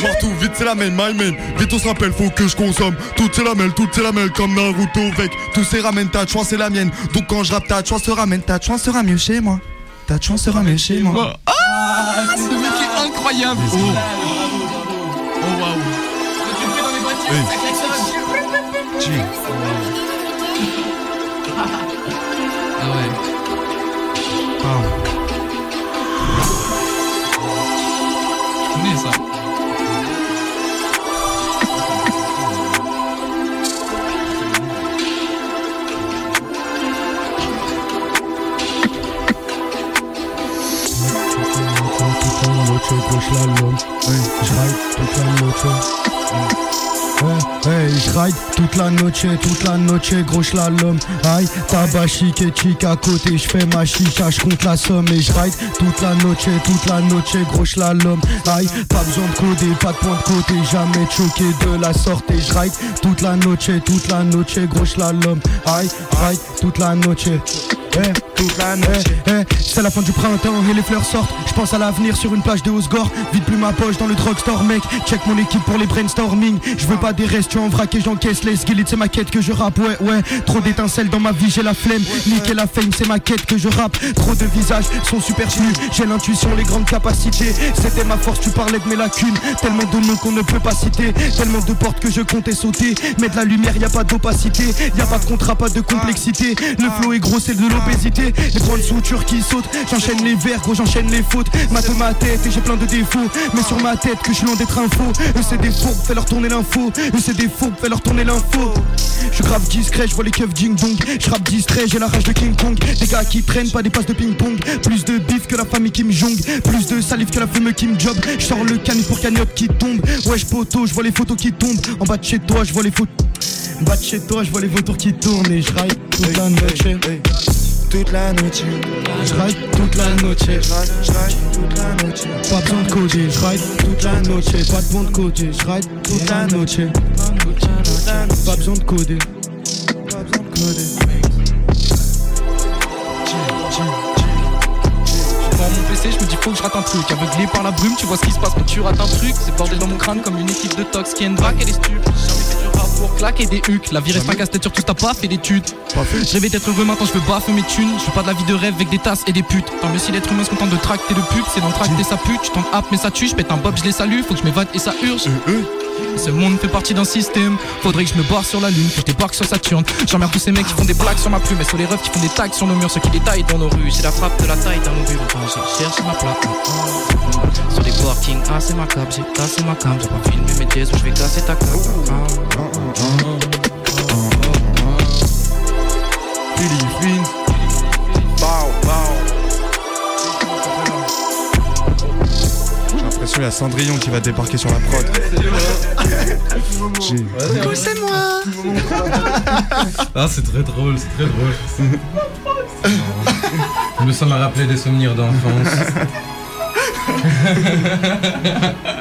[0.01, 2.95] Partout, vite c'est la même, my man Vite on se rappelle, faut que je consomme.
[3.17, 6.27] Tout c'est la mêle, tout c'est la mêle Comme Naruto avec Tous ces ramène ta
[6.27, 6.91] chance c'est la mienne.
[7.13, 9.59] Donc quand je rappe ta chance se ramène Ta chance sera mieux chez moi.
[10.07, 11.37] Ta chance sera mieux chez moi.
[11.47, 13.61] Ah, ce mec est incroyable.
[13.73, 13.79] Oh,
[15.43, 15.79] Oh waouh.
[17.31, 17.65] Ah
[48.31, 50.99] je toute la noche, toute la noche, gros slalom.
[51.25, 55.09] Aïe, tabac chic et chic à côté, je fais ma chicha, je compte la somme
[55.09, 55.33] et je
[55.79, 58.21] toute la noche, toute la noche, gros slalom.
[58.47, 62.41] Aïe, pas besoin de coder, pas de point de côté, jamais choqué de la sortie.
[62.41, 62.73] Je ride
[63.03, 65.41] toute la noche, toute la noche, gros slalom.
[65.67, 65.89] Aïe,
[66.25, 67.29] ride toute la noche.
[67.97, 71.33] Eh, toute la eh, eh, c'est la fin du printemps et les fleurs sortent.
[71.47, 73.11] Je pense à l'avenir sur une plage de Osgore.
[73.33, 74.83] Vide plus ma poche dans le drugstore, mec.
[75.07, 76.59] Check mon équipe pour les brainstorming.
[76.77, 78.85] Je veux pas des restes, tu en vrac et j'encaisse les skillets.
[78.87, 80.23] C'est ma quête que je rappe, ouais, ouais.
[80.47, 82.03] Trop d'étincelles dans ma vie, j'ai la flemme.
[82.27, 83.97] Niquer la fame, c'est ma quête que je rappe.
[84.15, 85.73] Trop de visages sont superflus.
[85.93, 87.53] J'ai l'intuition, les grandes capacités.
[87.81, 89.35] C'était ma force, tu parlais de mes lacunes.
[89.61, 91.13] Tellement de noms qu'on ne peut pas citer.
[91.37, 92.95] Tellement de portes que je comptais sauter.
[93.21, 94.65] Mais de la lumière, y a pas d'opacité.
[94.97, 96.55] Y a pas de contrat, pas de complexité.
[96.79, 98.33] Le flow est gros, c'est de l'obésité.
[98.55, 99.69] Les grandes soutures qui sautent.
[99.91, 101.49] J'enchaîne les vers, gros, j'enchaîne les fautes.
[101.71, 103.29] Mate ma tête et j'ai plein de défauts.
[103.55, 105.13] Mais sur ma tête que je suis loin d'être un faux.
[105.37, 106.91] Eux, c'est des faux, fais leur tourner l'info.
[106.99, 108.75] Eux, c'est des faux, fais leur tourner l'info.
[109.33, 110.97] Je grave discret, je vois les keufs ding dong.
[111.19, 112.79] Je rappe distrait, j'ai la rage de King Kong.
[112.79, 114.59] Des gars qui traînent, pas des passes de ping-pong.
[114.83, 116.41] Plus de bif que la famille qui me jongle.
[116.65, 118.17] Plus de salive que la fume qui me job.
[118.39, 120.01] Je sors le canif pour cagnotte qui tombe.
[120.27, 121.81] Wesh poteau, je vois les photos qui tombent.
[122.01, 123.27] En bas de chez toi, je vois les photos.
[123.81, 126.37] En bas de chez toi, je vois les vautours qui tournent et je ride toute
[126.37, 127.44] la noche.
[127.95, 128.65] Toute la noche.
[129.25, 130.39] Je ride toute la noche.
[130.49, 132.23] Je ride toute la noche.
[132.51, 134.45] Pas besoin de coder, je ride toute la noche.
[134.69, 136.79] Pas de bon de côté, je ride toute la noche.
[138.45, 139.19] Pas besoin de coder.
[140.11, 140.87] Pas besoin de coder.
[143.71, 147.09] Je prends mon PC, je me dis faut que je rate un truc.
[147.13, 149.37] Aveuglé par la brume, tu vois ce qui se passe quand tu rates un truc.
[149.39, 151.67] C'est bordé dans mon crâne comme une équipe de tox qui a une braque et
[151.67, 152.11] des stupes.
[153.05, 153.93] Pour claquer des hucs.
[153.93, 155.65] La vie reste un casse-tête surtout t'as pas fait d'études.
[155.95, 157.91] Je rêvais d'être heureux maintenant, je veux baffer mes thunes.
[157.99, 159.67] Je veux pas de la vie de rêve avec des tasses et des putes.
[159.83, 162.17] Tant mieux si l'être humain se contente de tracter le pub, c'est d'en tracter sa
[162.17, 162.41] pute.
[162.45, 164.23] Je t'en happe mais ça tue, je pète un bob, je les salue.
[164.27, 165.25] Faut que je m'évade et ça urge.
[166.17, 167.57] Ce monde fait partie d'un système.
[167.83, 169.85] Faudrait que je me barre sur la lune, que je débarque sur Saturne.
[170.07, 172.03] J'emmerde tous ces mecs qui font des blagues sur ma plume, et sur les refs
[172.03, 173.91] qui font des tags sur nos murs, ceux qui détaillent dans nos rues.
[173.95, 176.43] J'ai la frappe de la taille d'un mobile je cherche ma plaque.
[177.73, 179.99] Sur les parkings, ah c'est ma cab, j'ai cassé ma cam.
[180.01, 181.69] J'ai pas filmé mes où je vais casser ta cam.
[186.57, 187.25] Philippines.
[188.41, 188.91] Bow, bow.
[192.89, 195.07] J'ai l'impression qu'il y a Cendrillon qui va débarquer sur la prod.
[197.75, 198.43] C'est moi
[200.15, 201.55] Ah, c'est très drôle, c'est très drôle.
[204.01, 205.69] Je me sens m'a rappelé des souvenirs d'enfance.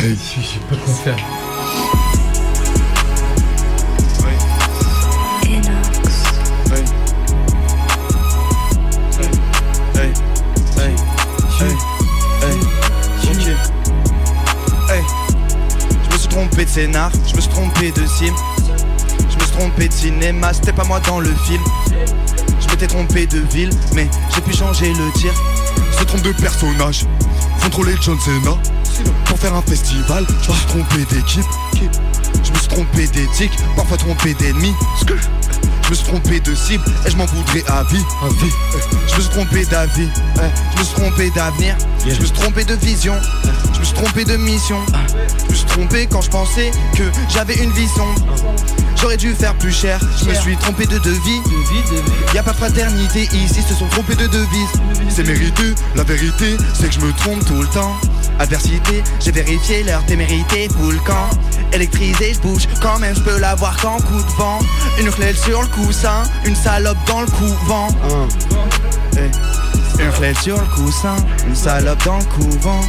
[0.00, 1.16] Je sais pas quoi faire.
[16.74, 18.34] Je me suis trompé de sim.
[19.30, 21.62] Je me suis trompé de cinéma, c'était pas moi dans le film.
[22.60, 25.32] Je m'étais trompé de ville, mais j'ai pu changer le tir.
[25.98, 27.06] Me trompe de personnage,
[27.62, 28.56] contrôler John Cena.
[29.24, 31.44] Pour faire un festival, je me suis trompé d'équipe.
[32.44, 34.74] Je me suis trompé d'éthique, parfois trompé d'ennemis.
[35.88, 38.04] Je me suis trompé de cible et je m'en voudrais à vie.
[39.06, 40.52] Je me suis trompé d'avis, ouais.
[40.74, 41.76] je me suis trompé d'avenir.
[42.04, 43.14] Je me suis trompé de vision,
[43.72, 44.76] je me suis trompé de mission.
[45.46, 48.20] Je me suis trompé quand je pensais que j'avais une vie sombre.
[49.00, 51.40] J'aurais dû faire plus cher, je me suis trompé de devis.
[52.34, 54.68] Y a pas de fraternité ici, se sont trompés de devise.
[55.08, 57.96] C'est mérité, la vérité, c'est que je me trompe tout le temps.
[58.38, 61.28] Adversité, j'ai vérifié leur témérité, full camp.
[61.72, 64.58] Électrisé, je bouge, quand même je peux l'avoir qu'en coup de vent.
[65.00, 67.88] Une clé sur le coussin, une salope dans le couvent.
[69.16, 71.16] Eh, Une clé sur le coussin,
[71.46, 72.80] une salope dans le couvent.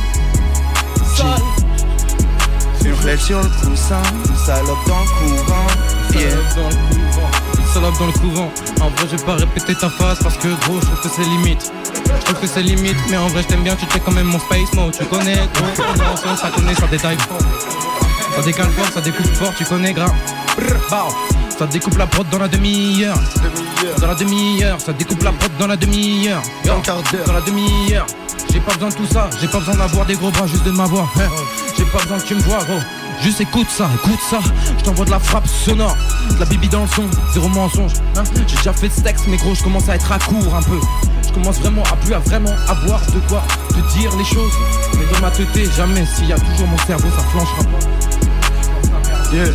[2.86, 5.68] Une clé sur le coussin, une salope dans le couvent.
[6.14, 6.30] Yeah.
[6.54, 7.30] Salope dans le couvent.
[7.74, 8.52] Salope dans le couvent.
[8.82, 11.24] En vrai, je vais pas répéter ta phrase parce que gros, je trouve que c'est
[11.24, 11.72] limite.
[12.18, 13.76] Je trouve que c'est limite, mais en vrai, je t'aime bien.
[13.76, 14.96] Tu check quand même mon space mode.
[14.98, 15.86] Tu connais, gros,
[16.26, 17.38] on ça connaît, ça détaille fort.
[18.36, 20.06] Ça décale fort, ça découpe fort, tu connais, bow.
[21.58, 23.18] Ça découpe la prod dans la demi-heure.
[24.00, 26.42] Dans la demi-heure, ça découpe la prod dans la demi-heure.
[27.26, 28.06] Dans la demi-heure.
[28.52, 30.72] J'ai pas besoin de tout ça, j'ai pas besoin d'avoir des gros bras, juste de
[30.72, 31.06] m'avoir.
[31.18, 31.30] hein.
[31.78, 32.80] J'ai pas besoin que tu me vois, gros.
[33.22, 34.40] Juste écoute ça, écoute ça.
[34.78, 35.96] Je t'envoie de la frappe sonore,
[36.32, 37.04] de la bibi dans le son,
[37.34, 37.92] zéro mensonge.
[38.16, 38.24] hein.
[38.48, 40.80] J'ai déjà fait ce texte, mais gros, je commence à être à court un peu.
[41.30, 44.52] Je commence vraiment à plus à vraiment avoir de quoi te dire les choses.
[44.98, 46.04] Mais dans ma tête, jamais.
[46.08, 49.36] S'il y a toujours mon cerveau, ça flanchera pas.
[49.36, 49.46] Yeah.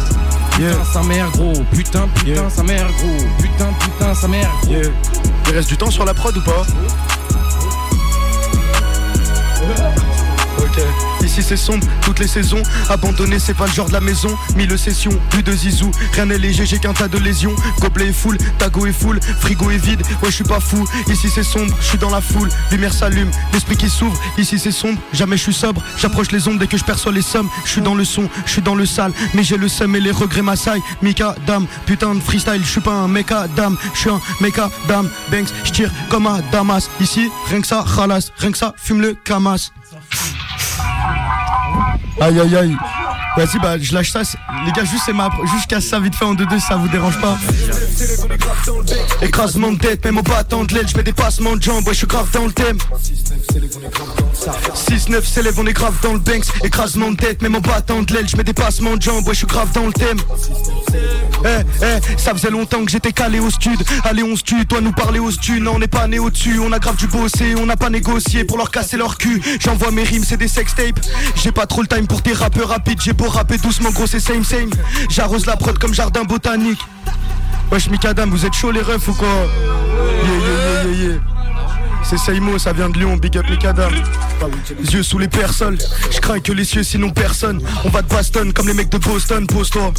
[0.53, 1.53] Putain, sa mère, gros.
[1.73, 3.27] Putain, putain, sa mère, gros.
[3.43, 4.83] Putain, putain, sa mère, gros.
[5.49, 6.65] Il reste du temps sur la prod ou pas?
[11.23, 12.63] Ici c'est sombre, toutes les saisons.
[12.89, 14.37] Abandonné, c'est pas le genre de la maison.
[14.57, 15.91] Mille sessions, plus de zizou.
[16.13, 17.55] Rien n'est léger, j'ai qu'un tas de lésions.
[17.81, 20.03] Gobelet est full, tago est full, frigo est vide.
[20.23, 20.87] Ouais, je suis pas fou.
[21.09, 22.49] Ici c'est sombre, je suis dans la foule.
[22.71, 24.21] Lumière s'allume, l'esprit qui s'ouvre.
[24.39, 25.83] Ici c'est sombre, jamais je suis sobre.
[25.97, 27.49] J'approche les ombres dès que je perçois les sommes.
[27.65, 29.13] Je suis dans le son, je suis dans le sale.
[29.33, 30.83] Mais j'ai le seum et les regrets m'assaillent.
[31.03, 33.77] Mika, dame, putain de freestyle, je suis pas un mecha, dame.
[33.95, 35.09] Je suis un mecha, dame.
[35.31, 36.91] Banks, je tire comme à Damas.
[37.01, 38.31] Ici, rien que ça, khalas.
[38.39, 39.73] Rien que ça, fume le Kamas.
[42.21, 42.77] Aïe aïe aïe.
[43.37, 44.23] Vas-y bah je lâche ça.
[44.65, 47.37] Les gars juste ma juste casse ça vite fait en 2-2 ça vous dérange pas.
[49.23, 51.93] Écrasement de tête, même au battant de l'aile, je fais des passements de jambes, ouais
[51.93, 52.79] je suis grave dans le thème.
[54.75, 56.47] 6-9 s'élève, on est grave dans le banks.
[56.65, 59.35] Écrasement de tête, même en battant de l'aile, je mets des passements de jambes, ouais
[59.35, 60.19] je suis grave dans le thème.
[61.45, 61.49] Eh,
[61.83, 63.79] eh, ça faisait longtemps que j'étais calé au stud.
[64.05, 65.63] Allez, on se tue, toi nous parler au stud.
[65.63, 68.45] Non, on n'est pas né au-dessus, on a grave du bossé, on n'a pas négocié
[68.45, 69.43] pour leur casser leur cul.
[69.61, 71.01] J'envoie mes rimes, c'est des sextapes.
[71.43, 74.21] J'ai pas trop le time pour tes rappeurs rapides, j'ai beau rapper doucement, gros, c'est
[74.21, 74.71] same same.
[75.11, 76.81] J'arrose la prod comme jardin botanique.
[77.71, 81.21] Wesh, Mikadam, vous êtes chaud les refs ou quoi Yeah, yeah, yeah.
[82.05, 83.93] C'est Seimo, ça vient de Lyon, big up Mikadam.
[84.93, 85.79] Yeux sous les personnes,
[86.11, 87.63] je crains que les cieux sinon personne.
[87.85, 89.93] On va de Boston comme les mecs de Boston, pose-toi.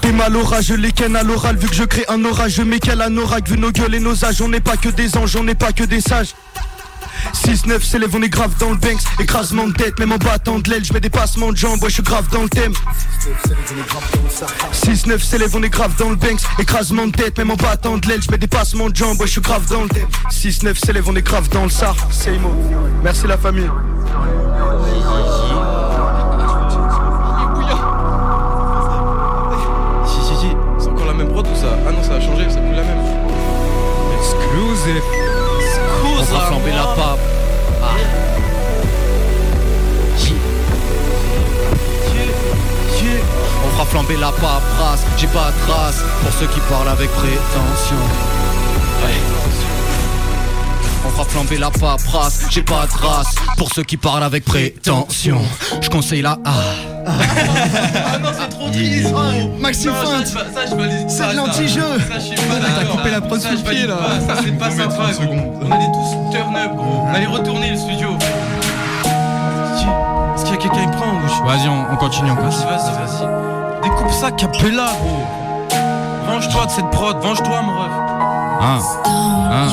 [0.00, 2.78] T'es mal orageux, les ken à l'oral, vu que je crée un orage, je mets
[2.78, 5.42] quel anorak, vu nos gueules et nos âges, on n'est pas que des anges, on
[5.42, 6.34] n'est pas que des sages.
[7.34, 10.70] 6-9 s'élève, on est grave dans le banks, écrasement de tête, même en battant de
[10.70, 12.72] l'aile, je mets des passements de jambes, ouais je suis grave dans le thème.
[14.72, 18.06] 6-9 s'élève, on est grave dans le banks, écrasement de tête, même en battant de
[18.08, 20.08] l'aile, je mets des passements de jambes, ouais je suis grave dans le thème.
[20.30, 22.54] 6-9 s'élève, on est grave dans le sar, c'est mot.
[23.02, 23.70] Merci la famille.
[30.06, 30.46] Si, si, si,
[30.78, 31.76] c'est encore la même prod ou ça?
[31.86, 32.98] Ah non, ça a changé, c'est plus la même.
[34.18, 35.19] Exclusive.
[36.30, 37.18] On fera flamber la pape.
[37.82, 37.86] Ah.
[43.64, 47.96] On fera flamber la paperasse, j'ai pas de trace pour ceux qui parlent avec prétention.
[51.04, 55.42] On fera flamber la paperasse, j'ai pas de trace pour ceux qui parlent avec prétention.
[55.80, 56.89] Je conseille la ah.
[58.14, 59.14] Ah non, c'est trop triste.
[59.58, 60.26] Maxime Feinte.
[60.26, 60.40] ça,
[60.70, 61.32] je valide C'est de ça.
[61.34, 61.82] l'anti-jeu.
[62.08, 62.42] Ça, je suis pas
[62.78, 63.96] T'as coupé la prod Ça, sous je le pied, valide là.
[63.96, 64.94] pas, Ça, c'est pas sympa.
[65.62, 67.04] On allait tous turn up, gros.
[67.10, 68.08] On allait retourner le studio.
[70.34, 72.64] Est-ce qu'il y a quelqu'un qui prend ou je- Vas-y, on, on continue, on passe.
[72.64, 73.82] Vas-y, vas-y.
[73.82, 75.26] Découpe ça, Capella, gros.
[76.26, 78.09] Venge-toi de cette prod, venge-toi, mon ref.
[78.62, 78.78] Hein.
[79.06, 79.68] Hein.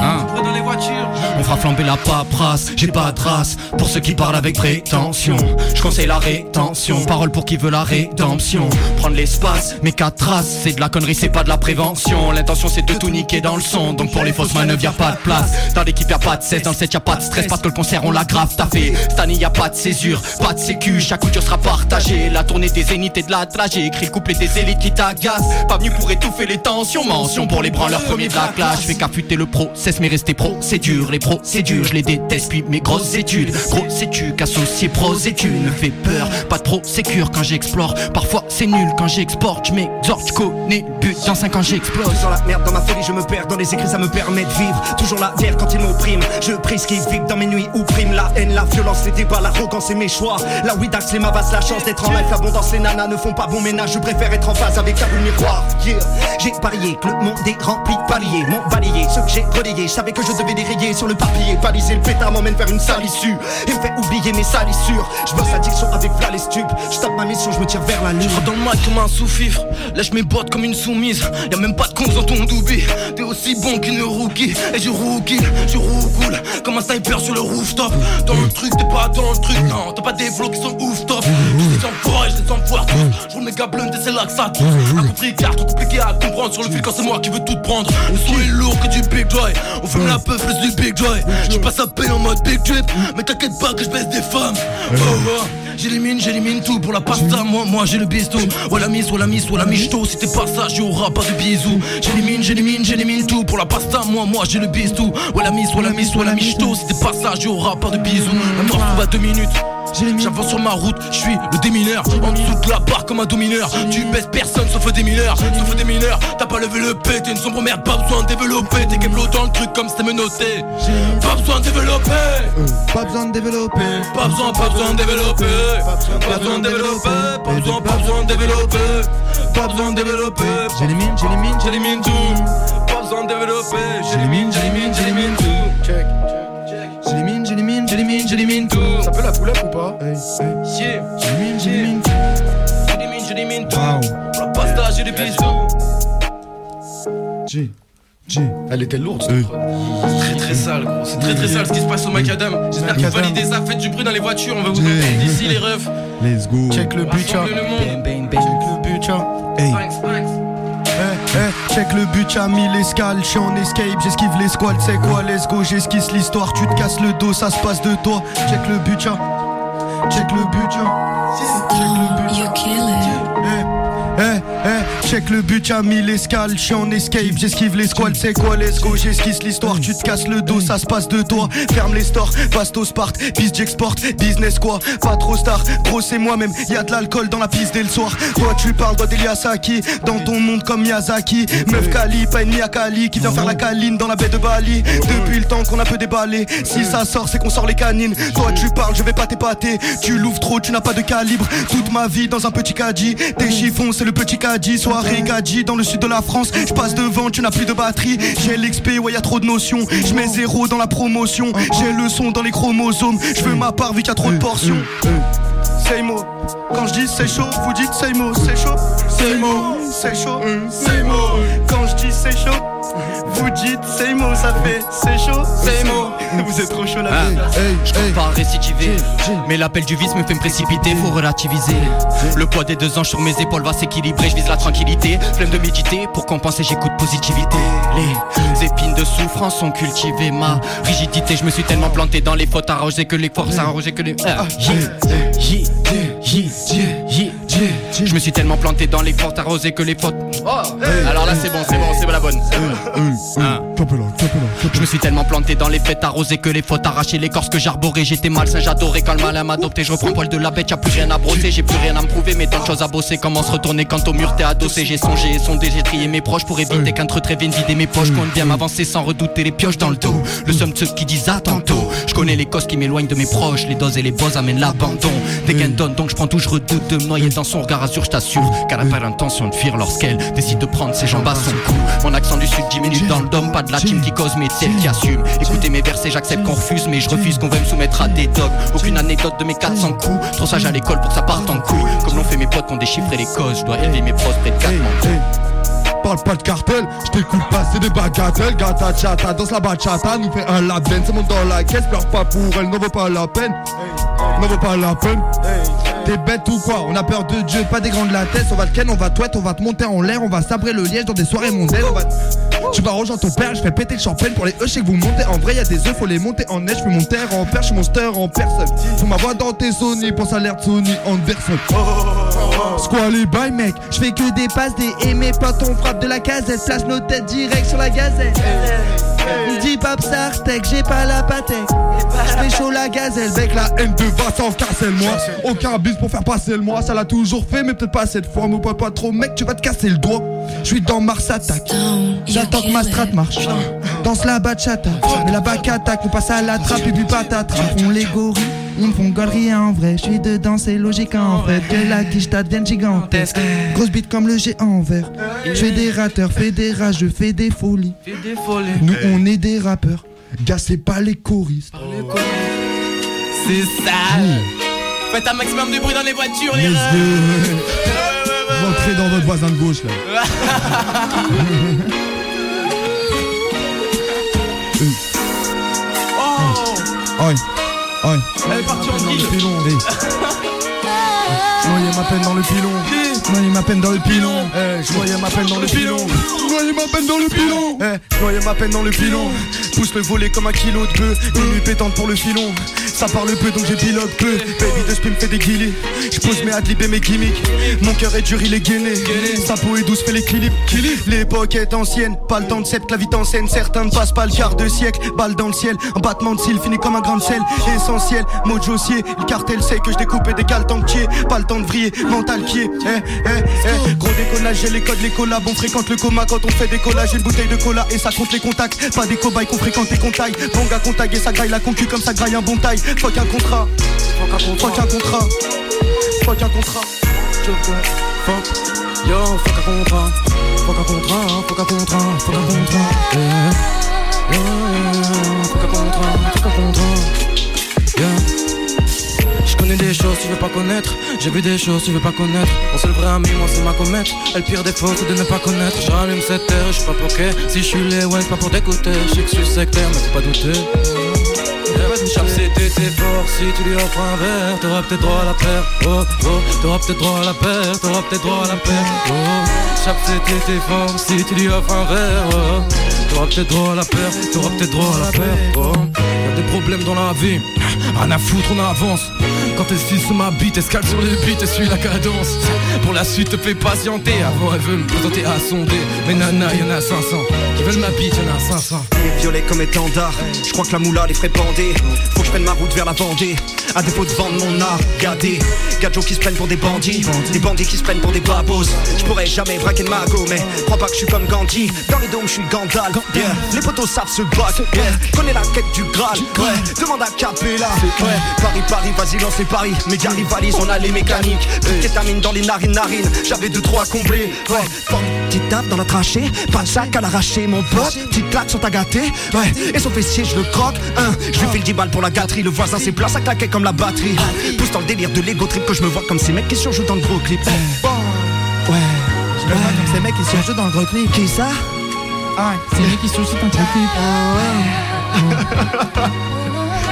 [0.00, 0.26] Hein.
[0.28, 1.08] Prends dans les voitures.
[1.38, 3.56] On fera flamber la paperasse, j'ai pas de race.
[3.76, 5.36] Pour ceux qui parlent avec prétention
[5.74, 8.68] Je conseille la rétention, parole pour qui veut la rédemption.
[8.98, 12.32] Prendre l'espace, mais quatre traces C'est de la connerie, c'est pas de la prévention.
[12.32, 15.12] L'intention c'est de tout niquer dans le son Donc pour les fausses manœuvres y'a pas
[15.12, 15.74] de place.
[15.74, 17.46] Dans l'équipe y'a pas de 16, dans le 7 y'a pas de stress.
[17.46, 20.52] Parce que le concert on l'a grave taffé Cette année y'a pas de césure, pas
[20.52, 21.00] de sécu.
[21.00, 22.30] Chaque couture sera partagée.
[22.30, 25.66] La tournée des zéniths et de la J'ai écrit le couplet des élites qui t'agacent.
[25.66, 27.04] Pas venu pour étouffer les tensions.
[27.04, 31.20] Mention pour les branleurs Je fais qu'affûter le process mais rester pro c'est dur Les
[31.20, 33.52] procédures je les déteste puis mes grosses études.
[33.70, 37.94] Grosse étude associé pros études Me fait peur, pas pro sécure quand j'explore.
[38.12, 39.68] Parfois c'est nul quand j'exporte.
[39.68, 40.84] Je m'exhorte, connais
[41.28, 43.46] Dans 5 ans j'explose Dans la merde, dans ma folie, je me perds.
[43.48, 44.82] Dans les écrits, ça me permet de vivre.
[44.96, 46.24] Toujours la terre quand ils m'oppriment.
[46.40, 48.14] Je prie ce qui vibre dans mes nuits ou prime.
[48.14, 50.38] La haine, la violence, les débats, l'arrogance et mes choix.
[50.64, 52.30] La Widax, les Mavas, la chance d'être en life.
[52.30, 53.92] L'abondance, les nanas ne font pas bon ménage.
[53.92, 55.64] Je préfère être en phase avec boule miroir.
[55.84, 55.98] Yeah.
[56.38, 58.46] J'ai parié que le monde est rempli de paliers.
[58.48, 59.86] Mon balayé, ceux que j'ai relayés.
[59.86, 61.58] Je savais que je devais les rayer sur le papier.
[61.62, 63.36] Baliser le pétard m'emmène vers une sale issue.
[63.66, 65.06] Et me fait oublier mes salissures.
[65.28, 66.72] Je bosse addiction avec Vla les stupes.
[67.18, 68.22] Je tape ma mission, je me tire vers la lune.
[68.22, 69.64] Je rentre dans le mic comme un sous-fifre,
[69.94, 71.22] lèche mes bottes comme une soumise.
[71.50, 72.84] Y'a même pas de con dans ton doubi.
[73.16, 74.54] T'es aussi bon qu'une rookie.
[74.74, 77.92] Et je rookie, je roucoule comme un sniper sur le rooftop.
[78.26, 79.92] Dans le truc, t'es pas dans le truc, non.
[79.92, 81.24] T'as pas des flots qui sont ouf top.
[81.24, 83.28] Je les envoie, je les envoie tous.
[83.28, 84.52] Je roule méga blunt et c'est là que ça.
[84.60, 87.44] Un compris car trop compliqué à comprendre sur le fil quand c'est moi qui veux
[87.44, 87.90] tout prendre.
[88.10, 89.52] Le son est lourd que du big joy.
[89.82, 91.20] On fume la peuf plus du big joy.
[91.50, 92.84] Je passe à paix en mode big trip.
[93.16, 94.54] Mais t'inquiète pas que je baisse des femmes.
[94.92, 94.96] Oh,
[95.26, 95.67] oh.
[95.78, 97.44] J'élimine, j'élimine tout pour la pasta.
[97.44, 98.36] Moi, moi j'ai le bisto.
[98.68, 100.04] Ouais la mise, ouais la mise, ouais la michto.
[100.04, 101.78] Si t'es pas sage, y'aura pas de bisous.
[102.02, 104.00] J'élimine, j'élimine, j'élimine tout pour la pasta.
[104.04, 105.12] Moi, moi j'ai le bisto.
[105.36, 106.74] Ouais la mise, ouais la mise, ouais la michto.
[106.74, 108.26] Si t'es pas sage, y'aura pas de bisous.
[108.56, 109.77] La mort à deux minutes.
[110.18, 112.02] J'avance sur ma route, je suis le démineur.
[112.22, 113.70] En dessous de la barre comme un domineur.
[113.90, 115.36] Tu baisses personne sauf des mineurs.
[115.36, 116.18] Sauf des mineurs.
[116.38, 117.84] T'as pas levé le P, t'es une sombre merde.
[117.84, 118.86] Pas besoin de développer.
[118.88, 120.64] T'es qu'un dans le truc comme c'était menotté
[121.22, 122.10] Pas besoin de développer.
[122.92, 123.80] Pas besoin de développer.
[124.14, 125.44] Pas besoin, pas besoin de développer.
[125.84, 127.08] Pas besoin de développer.
[127.44, 128.78] Pas besoin, pas besoin de développer.
[129.54, 130.44] Pas besoin de développer.
[130.78, 132.10] J'élimine, j'élimine, J'élimine tout
[132.86, 133.76] Pas besoin de développer
[134.10, 135.47] J'élimine, j'élimine, j'élimine tout
[137.98, 139.02] J'élimine, j'élimine, tout.
[139.02, 139.98] Ça peut la up ou pas
[140.78, 142.02] Yeah, J'élimine, j'élimine.
[142.88, 143.76] j'élimine, j'élimine tout.
[143.76, 145.66] Pour la pasta, j'ai des bisous.
[147.48, 147.70] G.
[148.28, 148.40] G.
[148.70, 149.22] Elle était lourde.
[149.22, 149.46] cette.
[150.06, 151.04] C'est très très sale, gros.
[151.04, 152.70] C'est très très sale ce qui se passe au Macadam.
[152.70, 153.20] J'espère Macadam.
[153.20, 153.62] validez ça.
[153.66, 154.54] Faites du bruit dans les voitures.
[154.56, 155.88] On va vous entendre d'ici, les refs.
[156.22, 156.70] Let's go.
[156.70, 157.04] Check le
[157.56, 157.80] le monde.
[157.80, 159.26] Check le butcha.
[159.58, 159.72] Hey.
[159.72, 160.37] Thanks, thanks.
[161.00, 165.22] Eh, eh, check le butcha, mille escales, j'suis en escape, j'esquive les squats, c'est quoi,
[165.22, 168.66] let's go, j'esquisse l'histoire, tu te casses le dos, ça se passe de toi, check
[168.68, 169.16] le butcha,
[170.10, 170.84] check le butcha,
[171.38, 172.48] check le butcha.
[173.40, 173.77] Eh, eh,
[174.64, 178.80] eh, check le butcha, mille escales, j'suis en escape, j'esquive les squats, c'est quoi, let's
[178.80, 182.02] go, j'esquisse l'histoire, tu te casses le dos, ça se passe de toi, ferme les
[182.02, 186.82] stores, passe au Spart, piste j'exporte, business quoi, pas trop star, gros c'est moi-même, y'a
[186.82, 190.40] de l'alcool dans la piste dès le soir, toi tu parles, toi d'Eliasaki, dans ton
[190.40, 194.16] monde comme Miyazaki, meuf Kali, pas une Miyakali, qui vient faire la câline dans la
[194.16, 197.50] baie de Bali, depuis le temps qu'on a peu déballé, si ça sort c'est qu'on
[197.50, 200.80] sort les canines, toi tu parles, je vais pas t'épater, tu l'ouvres trop, tu n'as
[200.80, 204.36] pas de calibre, toute ma vie dans un petit caddie, tes chiffons c'est le petit
[204.36, 204.47] caddie,
[204.78, 207.72] soirée caddie dans le sud de la France, je passe devant, tu n'as plus de
[207.72, 211.52] batterie, j'ai l'XP, ouais y a trop de notions, je mets zéro dans la promotion,
[211.78, 214.30] j'ai le son dans les chromosomes, je veux ma part vu qu'il y a trop
[214.30, 214.76] de portions.
[216.04, 216.22] Mot,
[216.74, 218.76] quand je dis c'est chaud, vous dites mot, c'est chaud,
[219.38, 220.40] mot, c'est chaud,
[221.04, 221.40] mot.
[221.66, 221.86] Quand
[222.18, 222.50] c'est chaud,
[223.34, 226.10] vous dites c'est mot, ça fait c'est chaud, c'est mot.
[226.44, 227.10] Vous êtes trop chaud là.
[227.84, 228.96] Je compte pas récidiver
[229.48, 231.76] Mais l'appel du vice me fait me précipiter Faut relativiser.
[232.36, 235.18] Le poids des deux anges sur mes épaules va s'équilibrer Je vise la tranquillité.
[235.34, 237.56] Flemme de méditer Pour compenser j'écoute positivité.
[238.54, 242.46] Les épines de souffrance ont cultivé ma rigidité Je me suis tellement planté dans les
[242.46, 244.44] fautes arrosées Que les forces arrosées que les Ah.
[248.04, 250.14] Je me suis tellement planté dans les fautes arrosées que les fautes
[251.06, 252.40] Alors là c'est bon c'est bon c'est la bonne.
[253.40, 253.60] Ah.
[254.74, 257.58] Je me suis tellement planté dans les fêtes arrosées que les fautes arrachées l'écorce que
[257.58, 260.76] j'arborais J'étais malsain, j'adorais quand le malin m'adoptait Je reprends poil de la bête, y'a
[260.76, 262.88] plus rien à brosser J'ai plus rien à me prouver mais tant de choses à
[262.88, 264.84] bosser Comment se retourner quand au mur t'es adossé?
[264.84, 267.86] J'ai songé et sondé, j'ai trié mes proches Pour éviter qu'un treu vienne vider mes
[267.86, 268.10] poches.
[268.12, 270.22] Compte bien m'avancer sans redouter les pioches dans le dos.
[270.46, 271.90] Le somme de ceux qui disent à tantôt.
[272.06, 274.60] Je connais les causes qui m'éloignent de mes proches Les doses et les bosses amènent
[274.60, 275.10] l'abandon.
[275.46, 278.10] Des gains donc je prends tout, je redoute de me noyer dans son regard Je
[278.10, 281.50] t'assure qu'elle a pas l'intention de fuir lorsqu'elle décide de prendre ses jambes à son
[281.66, 281.74] cou.
[282.04, 284.48] Mon accent du sud diminue dans le dôme Pas de la team qui cause mais
[284.50, 287.66] celle qui assume Écoutez mes versets j'accepte qu'on refuse Mais je refuse qu'on veuille me
[287.66, 288.52] soumettre à des dogmes.
[288.74, 290.30] Aucune anecdote de mes 400 coups.
[290.32, 291.78] Trop sage à l'école pour que ça parte en couille.
[292.04, 294.30] Comme l'ont fait mes potes qui ont déchiffré les causes Je dois élever mes pros
[294.42, 295.57] près de 4
[296.02, 298.56] Parle pas de cartel, je t'écoute passer des bagatelles.
[298.56, 301.02] Gata chata, danse la bachata, nous fait un label.
[301.04, 303.52] C'est mon dans la caisse, pleure pas pour elle, n'en vaut pas la peine.
[304.40, 305.20] N'en vaut pas la peine.
[306.04, 306.86] T'es bête ou quoi?
[306.88, 308.46] On a peur de Dieu, pas des grands de la tête.
[308.50, 310.22] On va te ken, on va te on va te monter en l'air.
[310.22, 311.84] On va sabrer le liège dans des soirées mondaines.
[311.90, 312.14] On va te-
[312.72, 314.80] Tu vas rejoindre ton père, je fais péter le champagne Pour les eux, je sais
[314.80, 316.88] que vous montez En vrai, y a des œufs, faut les monter en neige Je
[316.88, 320.32] mon terre en perche, mon stir en personne Faut ma voix dans tes Sony, pense
[320.32, 321.58] à l'air de Sony Anderson
[322.78, 326.00] Squall les bails mec Je fais que des passes, des et mes potes on frappe
[326.00, 328.38] de la casette, place nos têtes direct sur la gazette.
[329.60, 331.56] Dis pas Sartek, j'ai pas la patek.
[332.26, 334.04] Je fais chaud la gazelle, bec la haine de
[334.56, 336.82] casser le moi Aucun bus pour faire passer le mois.
[336.82, 338.46] Ça l'a toujours fait mais peut-être pas cette fois.
[338.46, 340.22] Mon pote pas trop mec tu vas te casser le doigt.
[340.62, 341.70] Je suis dans Mars attaque
[342.26, 343.48] J'attends que ma strat marche.
[344.04, 344.90] Danse la bachata,
[345.24, 347.62] mais la bac attaque, on passe à la trappe et puis patatras.
[347.84, 348.44] On les gorilles,
[348.78, 349.96] ils me font galerie en vrai.
[349.98, 351.60] Je suis dedans, c'est logique en fait.
[351.68, 353.36] Que la quiche devienne gigantesque.
[353.74, 355.10] Grosse bite comme le géant vert.
[355.44, 357.94] Je fais des rateurs, fais des rages, je fais des folies.
[358.04, 358.66] Fais des folies.
[358.82, 360.04] Nous on est des rappeurs,
[360.44, 361.74] gars c'est pas les choristes.
[363.46, 364.40] C'est sale.
[365.12, 366.68] Faites un maximum de bruit dans les voitures, les.
[368.64, 370.22] Rentrez dans votre voisin de gauche là
[376.20, 376.74] Oh
[377.20, 377.34] Aïe,
[378.14, 378.96] Elle est partie en
[379.30, 379.50] pilon.
[381.62, 382.70] Je voyais ma peine dans le pilon.
[383.24, 384.46] Je voyais ma peine dans le pilon.
[384.54, 385.98] Eh, je voyais ma peine dans le pilon.
[385.98, 387.78] Je voyais ma peine dans le pilon.
[387.80, 389.30] Eh, je noyais ma peine dans le pilon.
[389.78, 391.34] Pousse le volet comme un kilo de bœuf.
[391.36, 392.52] Minuit pétante pour le filon.
[392.84, 394.36] Ça parle peu donc j'ai pilote peu.
[394.36, 395.72] Baby de spin fait des guillis.
[396.10, 397.40] Je pose mes adlibs et mes gimmicks.
[397.82, 398.96] Mon cœur est dur, il est gainé.
[399.36, 400.56] Sa peau est douce, fait l'équilibre.
[401.06, 402.16] L'époque est ancienne.
[402.28, 403.46] Pas le temps de cette la vie en scène.
[403.46, 404.98] Certains ne passent pas le quart de siècle.
[405.16, 405.76] Balle dans le ciel.
[405.94, 407.40] Un battement de cils finit comme un grain de sel.
[407.76, 408.24] Essentiel.
[408.46, 409.04] Mojo sier.
[409.16, 411.92] Le cartel sait que je découpe et décale tant que Pas le temps de vriller.
[412.10, 412.70] Mental qui est.
[412.84, 412.88] Eh,
[413.26, 413.28] eh,
[413.64, 413.94] eh.
[413.94, 415.46] Gros déconnage, j'ai les codes, les collabs.
[415.46, 417.14] On fréquente le coma quand on fait des collages.
[417.14, 418.92] Une bouteille de cola et ça compte les contacts.
[418.92, 420.32] Pas des cobayes qu'on fréquente et qu'on taille.
[420.54, 422.78] Bon gars qu'on taille et ça graille la concu comme ça graille un bon taille.
[422.78, 423.68] Fuck un contrat.
[424.58, 425.28] Fuck un contrat.
[426.24, 426.80] Fuck un contrat.
[428.24, 428.46] Fuck.
[429.06, 430.10] Yo, fuck un contrat.
[430.66, 432.90] Fuck un contrat, fuck un contrat, fuck un contrat.
[435.42, 436.02] Fuck un contrat,
[436.32, 436.77] fuck un contrat.
[439.94, 440.94] Choses tu veux pas connaître.
[441.20, 442.50] J'ai vu des choses tu veux pas connaître.
[442.72, 444.08] Mon seul vrai ami, moi c'est ma comète.
[444.34, 445.76] Et le pire défaut c'est de ne pas connaître.
[445.80, 447.30] J'allume cette terre, je suis pas bloqué.
[447.48, 448.92] Si je suis les ouais, pas pour t'écouter.
[449.08, 450.58] Je sais que je suis sectaire, mais faut pas douter.
[452.14, 455.34] Chaque c'était tes fort, si tu lui offres un verre, t'auras peut-être droit à la
[455.34, 455.64] paire.
[455.84, 458.84] Oh oh, t'auras peut-être droit à la paire, t'auras peut-être droit à la paire.
[459.08, 459.12] Oh,
[459.84, 462.24] chaque c'était tes fort, si tu lui offres un verre.
[462.30, 462.62] Oh,
[463.10, 465.38] t'auras peut-être droit à la paire, t'auras peut-être droit à la paire.
[465.56, 465.72] Oh,
[466.28, 467.40] y'a des problèmes dans la vie,
[467.96, 469.10] rien à foutre, on avance.
[469.58, 472.38] Quand elle sur ma bite, escale sur le beat et suit la cadence.
[472.82, 474.22] Pour la suite, te fais patienter.
[474.22, 475.80] Avant, elle veut me présenter à sonder.
[476.06, 476.94] Mais nana, y'en a 500.
[477.56, 478.86] Qui veulent ma bite, y'en a 500.
[479.02, 480.14] Les violets comme étendard,
[480.46, 481.74] je crois que la moula les ferait bander.
[482.14, 483.34] Faut que je prenne ma route vers la Vendée.
[483.74, 485.40] À défaut de vendre mon art, gardé.
[485.80, 488.64] Gadjo qui se prennent pour des bandits, des bandits qui se prennent pour des babos.
[488.96, 491.70] Je pourrais jamais braquer de mago, mais crois pas que je suis comme Gandhi.
[491.88, 492.96] Dans les dômes, je suis Gandalf.
[493.54, 494.62] Les potos savent se battre.
[494.74, 494.84] Yeah.
[495.14, 496.18] Connais la quête du Graal.
[496.38, 496.74] Ouais.
[496.80, 497.68] Demande à Capella.
[498.00, 498.06] Ouais.
[498.40, 499.72] Paris, Paris, vas-y, lance les paris.
[499.88, 501.48] Média rivalise, on a les mécaniques.
[501.80, 503.10] Kétamine dans les narines, narines.
[503.26, 504.32] J'avais deux, trois comblés.
[504.50, 504.64] Ouais.
[504.86, 506.30] Forme, petite tape dans la trachée.
[506.52, 507.94] Pas de sac à l'arracher, mon pote.
[508.08, 509.12] Petite claque sur ta gâtée.
[509.34, 509.52] Ouais.
[509.74, 510.76] Et son fessier, je le croque.
[510.96, 511.10] Hein.
[511.32, 512.42] Je lui fais le 10 balles pour la gâterie.
[512.42, 514.16] Le voisin, c'est plat, ça claquait comme la batterie.
[514.58, 516.56] Pousse dans le délire de l'ego trip que je me vois comme ces mecs qui
[516.56, 517.40] surjouent dans le gros clip.
[517.46, 517.52] Ouais,
[519.40, 521.10] je me vois comme ces mecs qui surjouent dans le gros clip.
[521.12, 521.48] Qui ça?
[522.38, 523.88] Ah, C'est les mecs qui surjouent dans le gros clip.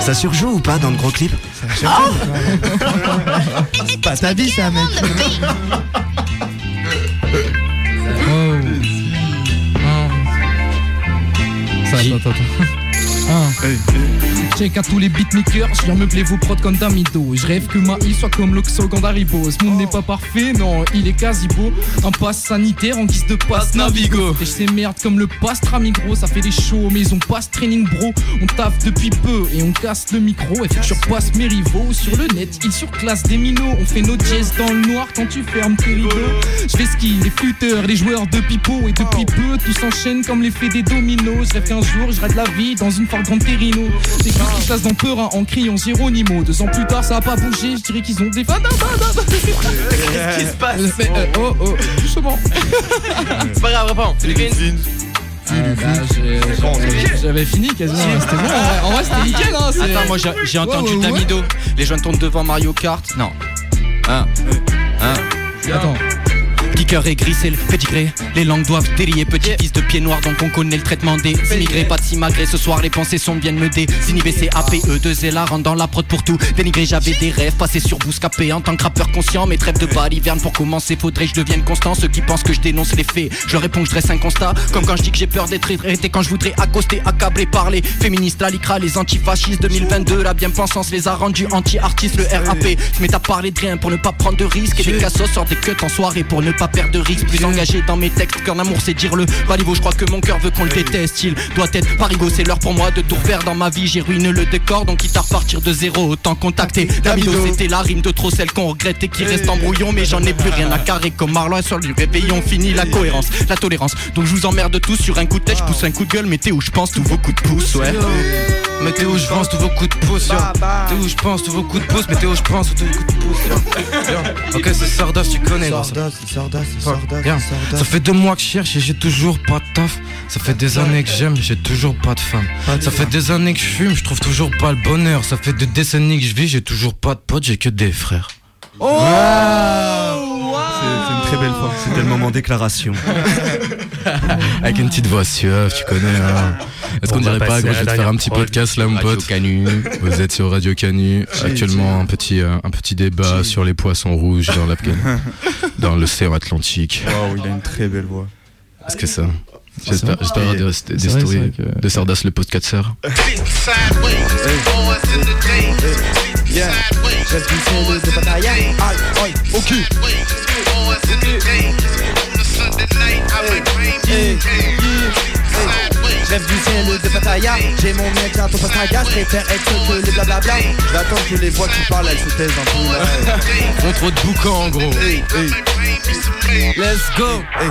[0.01, 1.33] Ça surjoue ou pas dans le gros clip
[1.77, 1.87] C'est
[4.01, 4.83] pas ta vie, ça, mec.
[11.91, 12.43] Ça, attends, attends, attends.
[13.29, 13.51] Ah.
[14.57, 17.35] Check à tous les beatmakers, je viens meubler vos prods comme d'amido.
[17.35, 19.51] Je rêve que ma i soit comme l'Oxo Gandaribo.
[19.51, 21.71] Ce monde n'est pas parfait, non, il est quasi beau.
[22.03, 24.35] Un pass sanitaire en guise de passe Navigo.
[24.41, 26.15] Et je merde comme le passe Tramigro.
[26.15, 28.15] Ça fait des shows, mais ils ont passe training bro.
[28.41, 30.65] On taffe depuis peu et on casse le micro.
[30.65, 32.59] Et je repasse mes rivaux sur le net.
[32.65, 33.77] Ils surclassent des minots.
[33.79, 36.09] On fait nos jazz dans le noir quand tu fermes tes rideaux.
[36.63, 38.89] Je fais ski, les flûteurs, les joueurs de pipeau.
[38.89, 41.49] Et depuis peu, tout s'enchaîne comme l'effet des dominos.
[41.49, 43.83] Je rêve qu'un jour, je rate la vie dans une Ford Grande Terrino.
[44.47, 46.43] Gars qui se lassent dans peur hein, en criant Géronimo.
[46.43, 47.77] Deux ans plus tard, ça a pas bougé.
[47.77, 48.55] Je dirais qu'ils ont des fans.
[48.61, 52.39] Qu'est-ce qui se passe Mais, euh, Oh, oh, justement.
[53.53, 54.15] C'est pas grave, reprends.
[54.19, 54.77] Philippines.
[55.49, 55.83] Ah, bah,
[56.15, 57.99] j'ai- J'avais fini quasiment.
[58.21, 58.43] C'était bon.
[58.43, 59.55] En vrai, en vrai, c'était nickel.
[59.55, 61.13] Hein, c'est- Attends, moi j'ai j'ai entendu Ouais, ouais, ouais.
[61.25, 61.43] Damido.
[61.77, 63.05] Les jeunes tournent devant Mario Kart.
[63.17, 63.31] Non.
[64.09, 64.27] Hein.
[65.01, 65.15] Hein.
[65.73, 65.95] Attends.
[66.75, 68.13] Kicker et gris, c'est le pédigré.
[68.35, 69.25] Les langues doivent délier.
[69.25, 71.85] Petit fils de pied noir, donc on connaît le traitement des immigrés.
[71.85, 74.33] Pas de simagré, ce soir les pensées sont viennent me désinhiber.
[74.33, 76.37] C'est APE, 2 et la rentre dans la prod pour tout.
[76.57, 79.47] Dénigré, j'avais des rêves, passés sur Bouscapé en tant que rappeur conscient.
[79.47, 81.95] Mes trêves de baliverne pour commencer, faudrait que je devienne constant.
[81.95, 84.19] Ceux qui pensent que je dénonce les faits, je leur réponds que je dresse un
[84.19, 84.55] constat.
[84.73, 87.83] Comme quand je dis que j'ai peur d'être arrêté, quand je voudrais accoster, accabler, parler.
[87.83, 92.17] Féministes, la licra, les antifascistes 2022, la bien-pensance les a rendus anti-artistes.
[92.17, 94.81] Le RAP se met à parler de rien pour ne pas prendre de risques.
[94.81, 97.27] Et des cassos sortent des cuts en soirée pour ne pas perdre de risque.
[97.27, 99.75] Plus engagé dans mes textes qu'en amour, c'est dire le bas niveau.
[99.75, 101.23] Je crois que mon cœur veut qu'on le déteste.
[101.25, 103.87] Il doit être parigo, c'est l'heure pour moi de tout refaire dans ma vie.
[103.87, 107.33] J'ai ruiné le décor, donc quitte à repartir de zéro, autant contacter Davido.
[107.47, 109.93] C'était la rime de trop, celle qu'on regrette et qui reste en brouillon.
[109.93, 112.43] Mais j'en ai plus rien à carrer comme Marlois sur du réveillon.
[112.43, 113.95] Fini la cohérence, la tolérance.
[114.15, 116.13] Donc je vous emmerde tous sur un coup de tête, je pousse un coup de
[116.13, 116.27] gueule.
[116.27, 117.93] Mettez où je pense tous vos coups de pouce, ouais.
[118.83, 120.35] Mettez où je pense tous vos coups de pouce, yo.
[120.35, 122.93] Mettez où je pense tous vos coups de pouce, mettez où je pense tous vos
[122.93, 123.55] coups de pouce, yo.
[124.13, 124.59] Yo.
[124.59, 125.95] Ok, c'est Sardas, tu connais, gros, ça.
[125.95, 127.77] Sardas, c'est Sardas, Sardas.
[127.79, 129.99] Ça fait deux mois que je cherche et j'ai toujours pas de taf.
[130.29, 132.47] Ça fait des années que j'aime, j'ai toujours pas de femme.
[132.81, 135.25] Ça fait des années que je fume, je trouve toujours pas le bonheur.
[135.25, 137.93] Ça fait des décennies que je vis, j'ai toujours pas de potes, j'ai que des
[137.93, 138.29] frères.
[138.79, 138.89] Oh
[140.81, 141.71] C'est c'est une très belle fin.
[141.85, 142.93] C'était le moment déclaration.
[144.63, 146.17] Avec une petite voix suave, tu connais.
[146.17, 146.57] Hein.
[147.03, 149.11] Est-ce qu'on dirait pas, à je vais te faire un petit podcast là, mon Radio
[149.11, 149.27] pote.
[149.27, 149.67] Canu.
[150.01, 151.27] Vous êtes sur Radio Canu.
[151.45, 155.19] Actuellement, un petit, euh, un petit débat sur les poissons rouges dans l'Afghan-
[155.79, 157.05] dans l'océan Atlantique.
[157.07, 158.27] Waouh, il a une très belle voix.
[158.87, 159.27] Est-ce que ça
[159.87, 162.81] J'espère j'espère avoir des, stories vrai que- de Sardas le podcaster.
[166.49, 166.71] Yeah.
[167.31, 167.51] Reste
[173.43, 173.49] du
[174.05, 174.47] ciel de
[175.67, 176.06] bataille.
[176.29, 177.49] Rêve du ciel de bataille.
[177.81, 179.05] J'ai mon mec à ton pastaya.
[179.05, 180.55] Je préfère être que les blablabla.
[180.93, 183.81] J'attends que les voix qui parlent elles se taisent un peu.
[183.81, 184.93] Font trop de boucan en gros.
[185.01, 186.75] Hey, hey.
[186.77, 187.43] Let's go.
[187.61, 187.71] Hey.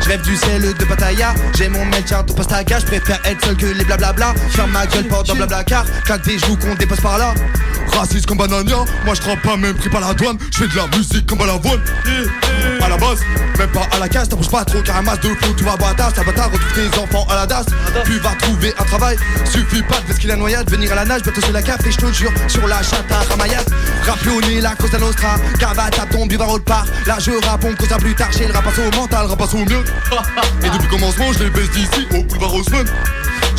[0.00, 1.34] Je rêve du ciel de Pattaya.
[1.56, 2.80] J'ai mon médecin ton pastaga.
[2.80, 4.34] Je préfère être seul que les blablabla.
[4.50, 7.34] Ferme ma gueule pendant blabla car claque des joues qu'on dépasse par là.
[7.92, 10.38] Raciste comme Banania, moi je trappe pas même pris par la douane.
[10.50, 11.80] Je fais de la musique comme à la voile.
[12.80, 13.20] À la base,
[13.58, 15.76] même pas à la case, t'approches pas trop car un masse de fou, tu vas
[15.76, 17.66] ta ta bâtard, retrouve tes enfants à la DAS.
[18.04, 21.22] Puis va trouver un travail, suffit pas de vesquer la noyade, venir à la nage,
[21.22, 23.64] bientôt sur la café, je te jure, sur la chatte à Ramayad.
[24.06, 26.86] Rappelé au nez, la Cosa Nostra, cavate à ton buvard autre part.
[27.06, 29.58] Là je rappe, on cause ça plus tard, chez le rapace au mental, rapace au
[29.58, 29.84] mieux.
[30.62, 32.86] Et depuis commencement, je les baisse d'ici au boulevard Haussmann.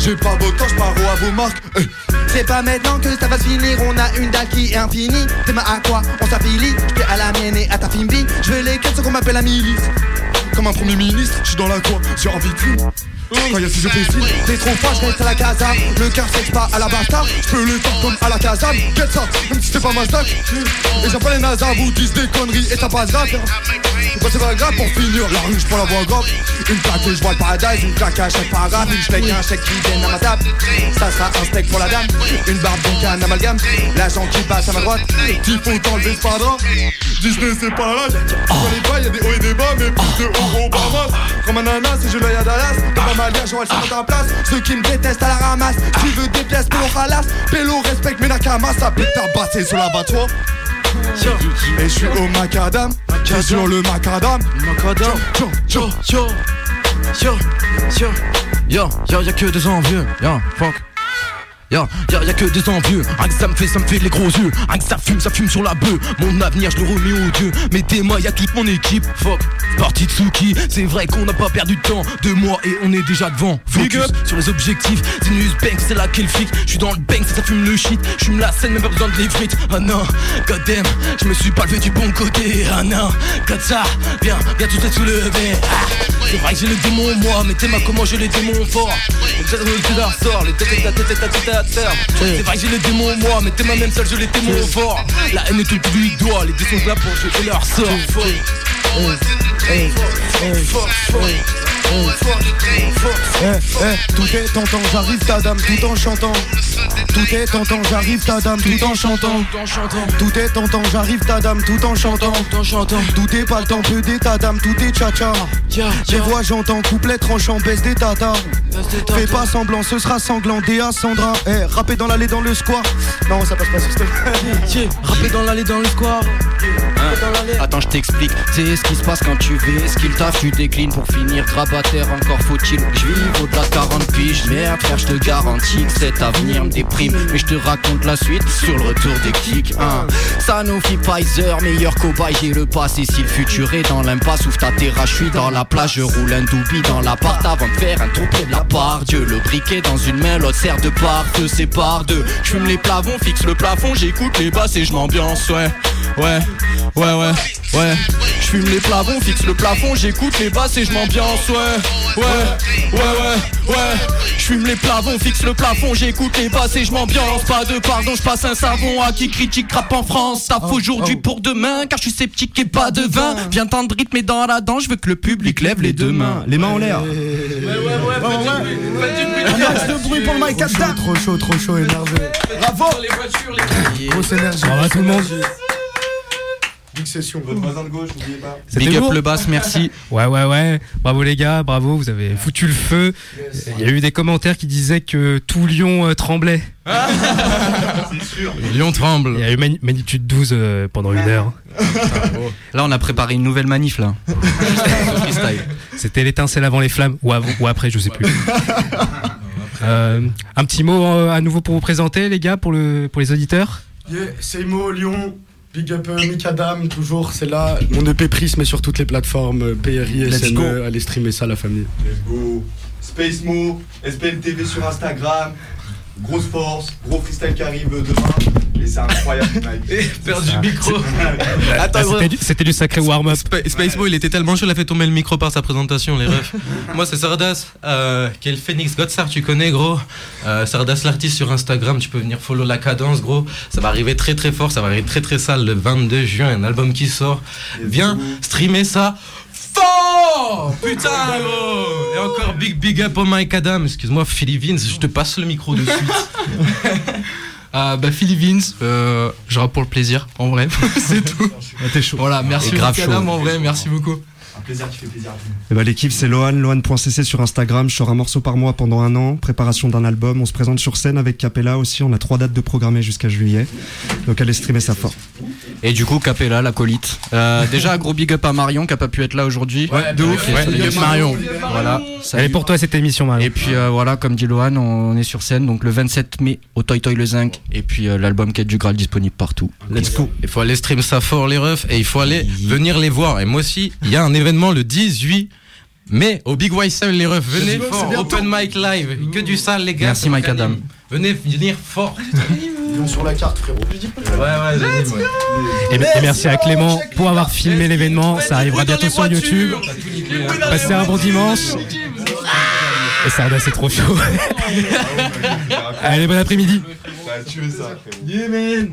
[0.04, 1.62] J'ai pas beau temps, j'pars à vos marques.
[2.26, 5.26] C'est pas maintenant que ça va se finir, on a une dalle qui est infinie.
[5.46, 8.26] Demain à quoi On s'affilie, j'paie à la mienne et à ta fimbi.
[8.42, 9.80] Je veux les ce qu'on m'appelle la milice.
[10.54, 12.90] Comme un premier ministre, je suis dans la cour, sur un vitrine.
[13.30, 15.68] Quand y'a ces officines, T'es trop je reste à la casa.
[15.98, 17.26] Le cœur sèche pas à la bastard.
[17.26, 18.72] je peux les faire comme à la casa.
[18.72, 20.26] Get ça, même si c'est pas ma stack.
[20.30, 23.28] Et pas les nazas, vous disent des conneries et ça passe grave.
[23.32, 26.24] Bah c'est pas grave pour finir, la rue je prends la voie grave.
[26.68, 28.88] Une claque que je vois le paradise, une claque à chaque paragraphe.
[28.94, 30.44] Une steak, un chèque qui à ma table.
[30.98, 32.06] Ça sera un steak pour la dame.
[32.46, 33.56] Une barbe donc un amalgame.
[33.96, 35.00] L'agent qui passe à ma droite.
[35.46, 36.56] Il faut enlever ce padrin.
[37.20, 38.12] Disney c'est pas l'âge.
[38.48, 41.16] Dans les bas, y'a des hauts et des bas, mais plus de hauts au Bahamas.
[41.46, 42.76] Comme un ananas, et je l'œil à Dallas.
[42.94, 44.26] Dans ma manière, j'aurai le ta place.
[44.48, 45.76] Ceux qui me détestent à la ramasse.
[46.00, 47.26] Tu veux des pièces, pélo ralasse.
[47.50, 48.74] Pélo respecte mes nakamas.
[48.78, 50.26] Ça pique ta basse sur l'abattoir.
[51.78, 52.92] Et je suis au macadam.
[53.24, 54.40] J'ai sur le macadam.
[54.66, 55.18] Macadam.
[55.68, 56.28] Yo, yo,
[57.20, 57.38] Yo, yo,
[58.00, 58.08] yo,
[58.68, 60.93] yo, yo, y'a que des envieux, yo, fuck.
[61.70, 64.10] Y'a y a que des envieux, rien que ça me fait, ça me fait les
[64.10, 64.50] gros yeux.
[64.68, 65.98] Rien que ça fume, ça fume sur la bœuf.
[66.20, 69.04] Mon avenir je le remets au dieu Mettez-moi, y'a toute mon équipe.
[69.16, 69.40] Fuck,
[69.78, 70.54] parti de Suki.
[70.68, 72.02] C'est vrai qu'on n'a pas perdu de temps.
[72.22, 73.58] Deux mois et on est déjà devant.
[73.66, 75.02] Focus sur les objectifs.
[75.24, 76.48] Zinus Banks, c'est là qu'elle flic.
[76.64, 77.98] Je suis dans le bank, ça, ça fume le shit.
[78.18, 79.56] Je fume la scène, même pas besoin de les frites.
[79.70, 80.02] Ah non,
[80.46, 80.84] goddamn,
[81.20, 82.66] je me suis pas levé du bon côté.
[82.72, 83.08] Ah non,
[83.46, 83.82] comme ça,
[84.22, 85.52] viens, viens tout est soulevé.
[85.62, 85.86] Ah,
[86.30, 88.96] C'est vrai que j'ai le démon moi Mettez-moi comment j'ai les démons forts
[89.38, 91.28] Les têtes leur sort, les têtes de ta
[92.18, 95.04] C'est vrai que j'ai les démons en moi Mettez-moi même seul, je les démons forts
[95.32, 97.86] La haine est tout le public doigt Les dés sont là pour jouer leur sort
[104.14, 106.32] tout est tentant, j'arrive ta dame tout en chantant.
[107.08, 109.44] Tout est tentant, j'arrive ta dame tout en chantant.
[110.18, 112.32] Tout est tentant, j'arrive ta dame tout en chantant.
[113.14, 115.32] Tout est pas le temps, peu des ta dame, tout est tcha-tcha.
[116.10, 118.34] Les voix j'entends, couplet tranchant, baisse des tatas.
[119.14, 121.32] Fais pas semblant, ce sera sanglant, Déa Sandra.
[121.46, 122.82] Eh, dans l'allée dans le square.
[123.28, 123.98] Non, ça passe pas sur ce
[125.02, 126.22] Rapper dans l'allée dans le square
[127.60, 128.30] Attends, je t'explique.
[128.52, 131.44] C'est ce qui se passe quand tu vis, ce qu'il taffe, tu déclines pour finir
[131.44, 132.06] grabataire.
[132.12, 134.44] Encore faut-il que je vive au-delà de 40 piges.
[134.46, 137.16] Merde, frère, je te garantis que cet avenir me déprime.
[137.32, 139.74] Mais je te raconte la suite sur le retour des kicks.
[139.78, 140.06] Hein.
[140.40, 143.04] Sanofi Pfizer, meilleur cobaye, j'ai le passé.
[143.04, 145.94] Si le futur est dans l'impasse, ouvre ta terrasse, je suis dans la plage.
[145.94, 149.02] Je roule un doubi dans l'appart avant de faire un trou de la part.
[149.04, 152.24] Dieu, le briquet dans une main, l'autre sert de part, te sépare deux.
[152.42, 155.68] Je les plavons, fixe le plafond, j'écoute les basses et je m'ambiance, ouais.
[156.16, 156.38] Ouais,
[156.94, 157.32] ouais, ouais,
[157.78, 157.96] ouais.
[158.40, 161.56] Je fume les plavons, fixe le plafond, j'écoute les basses et je m'ambiance, ouais.
[162.16, 162.24] Ouais,
[162.92, 163.96] ouais, ouais, ouais.
[164.38, 167.42] Je fume les plavons, fixe le plafond, j'écoute les basses et je m'ambiance.
[167.44, 170.44] Pas de pardon, je passe un savon à qui critique rap en France.
[170.44, 173.34] Ça faut aujourd'hui pour demain, car je suis sceptique et pas de vin.
[173.50, 176.12] Viens tendre rythme et dans la dent, je veux que le public lève les deux
[176.12, 176.44] mains.
[176.46, 177.00] Les mains en l'air.
[179.46, 180.62] Un max de bruit pour le Mike.
[180.96, 182.18] Trop chaud, trop chaud, énervé.
[182.60, 182.84] Bravo.
[184.10, 184.60] Grosse énergie.
[184.62, 185.24] Bravo à tout le monde.
[186.94, 187.42] Big session.
[187.44, 188.58] Votre voisin de gauche, n'oubliez pas.
[188.76, 189.90] Big up le bass, merci.
[190.10, 190.80] Ouais, ouais, ouais.
[191.02, 193.12] Bravo les gars, bravo, vous avez foutu le feu.
[193.78, 196.62] Il y a eu des commentaires qui disaient que tout Lyon euh, tremblait.
[196.86, 198.54] C'est sûr.
[198.72, 199.34] Lyon tremble.
[199.34, 201.52] Il y a eu magnitude 12 euh, pendant une heure.
[202.74, 204.14] Là, on a préparé une nouvelle manif là.
[205.96, 208.26] C'était l'étincelle avant les flammes, ou, avant- ou après, je sais plus.
[209.82, 210.20] Euh,
[210.56, 213.82] un petit mot à nouveau pour vous présenter, les gars, pour, le, pour les auditeurs
[214.10, 215.34] Yeah, Seymo, Lyon,
[215.74, 217.80] Big Up euh, Mikadam, toujours, c'est là.
[217.90, 220.62] Mon EP Prisme est sur toutes les plateformes, euh, PRI, go.
[220.62, 221.86] allez streamer ça, la famille.
[222.06, 222.64] Let's go.
[223.00, 225.52] Space Mo, SPL TV sur Instagram.
[226.22, 228.63] Grosse force, gros freestyle qui arrive demain.
[228.84, 230.20] Et c'est incroyable, Mike.
[230.24, 230.92] Perdu le micro
[231.78, 233.36] Attends, Ah, c'était, du, c'était du sacré warm-up.
[233.36, 235.62] Spa- Space Boy, il était tellement chaud, il a fait tomber le micro par sa
[235.62, 236.52] présentation, les refs.
[236.94, 239.98] Moi, c'est Sardas, euh, qui est le Phoenix Godsar, tu connais, gros.
[240.46, 243.46] Euh, Sardas l'artiste sur Instagram, tu peux venir follow la cadence, gros.
[243.70, 246.48] Ça va arriver très très fort, ça va arriver très très sale le 22 juin,
[246.48, 247.42] un album qui sort.
[247.82, 249.16] Viens streamer ça.
[249.52, 251.08] Fort Putain,
[251.40, 253.84] gros Et encore big big up au Mike Adam.
[253.84, 256.28] Excuse-moi, Philly Vince, je te passe le micro de suite.
[257.74, 260.68] Euh, bah, Philly Vince, euh, je rappe pour le plaisir, en vrai.
[260.96, 261.50] c'est tout.
[261.92, 262.16] T'es chaud.
[262.18, 262.96] Voilà, merci grave
[263.28, 264.16] en vrai, merci beaucoup.
[264.56, 265.32] Un plaisir qui fait plaisir.
[265.70, 267.90] Eh ben, L'équipe, c'est Lohan, lohan.cc sur Instagram.
[267.90, 269.36] Je sors un morceau par mois pendant un an.
[269.36, 270.40] Préparation d'un album.
[270.40, 272.02] On se présente sur scène avec Capella aussi.
[272.02, 273.66] On a trois dates de programmées jusqu'à juillet.
[274.26, 275.14] Donc allez streamer ça fort.
[275.82, 277.18] Et du coup, Capella, l'acolyte.
[277.32, 279.90] Euh, déjà, gros big up à Marion qui a pas pu être là aujourd'hui.
[279.92, 280.48] Ouais, de ouf.
[280.48, 281.36] Ouais, salut, big up Marion.
[281.72, 282.00] Voilà.
[282.34, 283.44] Elle est pour toi cette émission, Marion.
[283.44, 286.60] Et puis euh, voilà, comme dit Lohan, on est sur scène donc le 27 mai
[286.76, 287.60] au Toy Toy le Zinc.
[287.72, 289.70] Et puis euh, l'album Quête du Graal disponible partout.
[289.90, 290.30] Let's go.
[290.42, 293.40] Il faut aller stream ça fort les refs et il faut aller venir les voir.
[293.40, 295.50] Et moi aussi, il y a un événement le 18
[296.10, 297.44] mai au Big White Soul les refs.
[297.46, 300.06] Venez fort, open mic live, que du sale les gars.
[300.08, 300.48] Merci, ça Mike.
[300.48, 300.72] Adam.
[301.10, 302.16] Venez venir fort.
[302.60, 303.78] Ils vont sur la carte, frérot.
[303.78, 305.16] Ouais, ouais.
[305.90, 308.38] Et, et merci à Clément pour avoir filmé l'événement.
[308.40, 309.72] Ça arrivera bientôt sur YouTube.
[310.60, 311.74] Passez un bon dimanche.
[313.26, 314.16] Et Sarda, c'est trop chaud.
[316.02, 316.82] Allez, bon après-midi.
[317.24, 318.88] Ça a tué ça, frérot.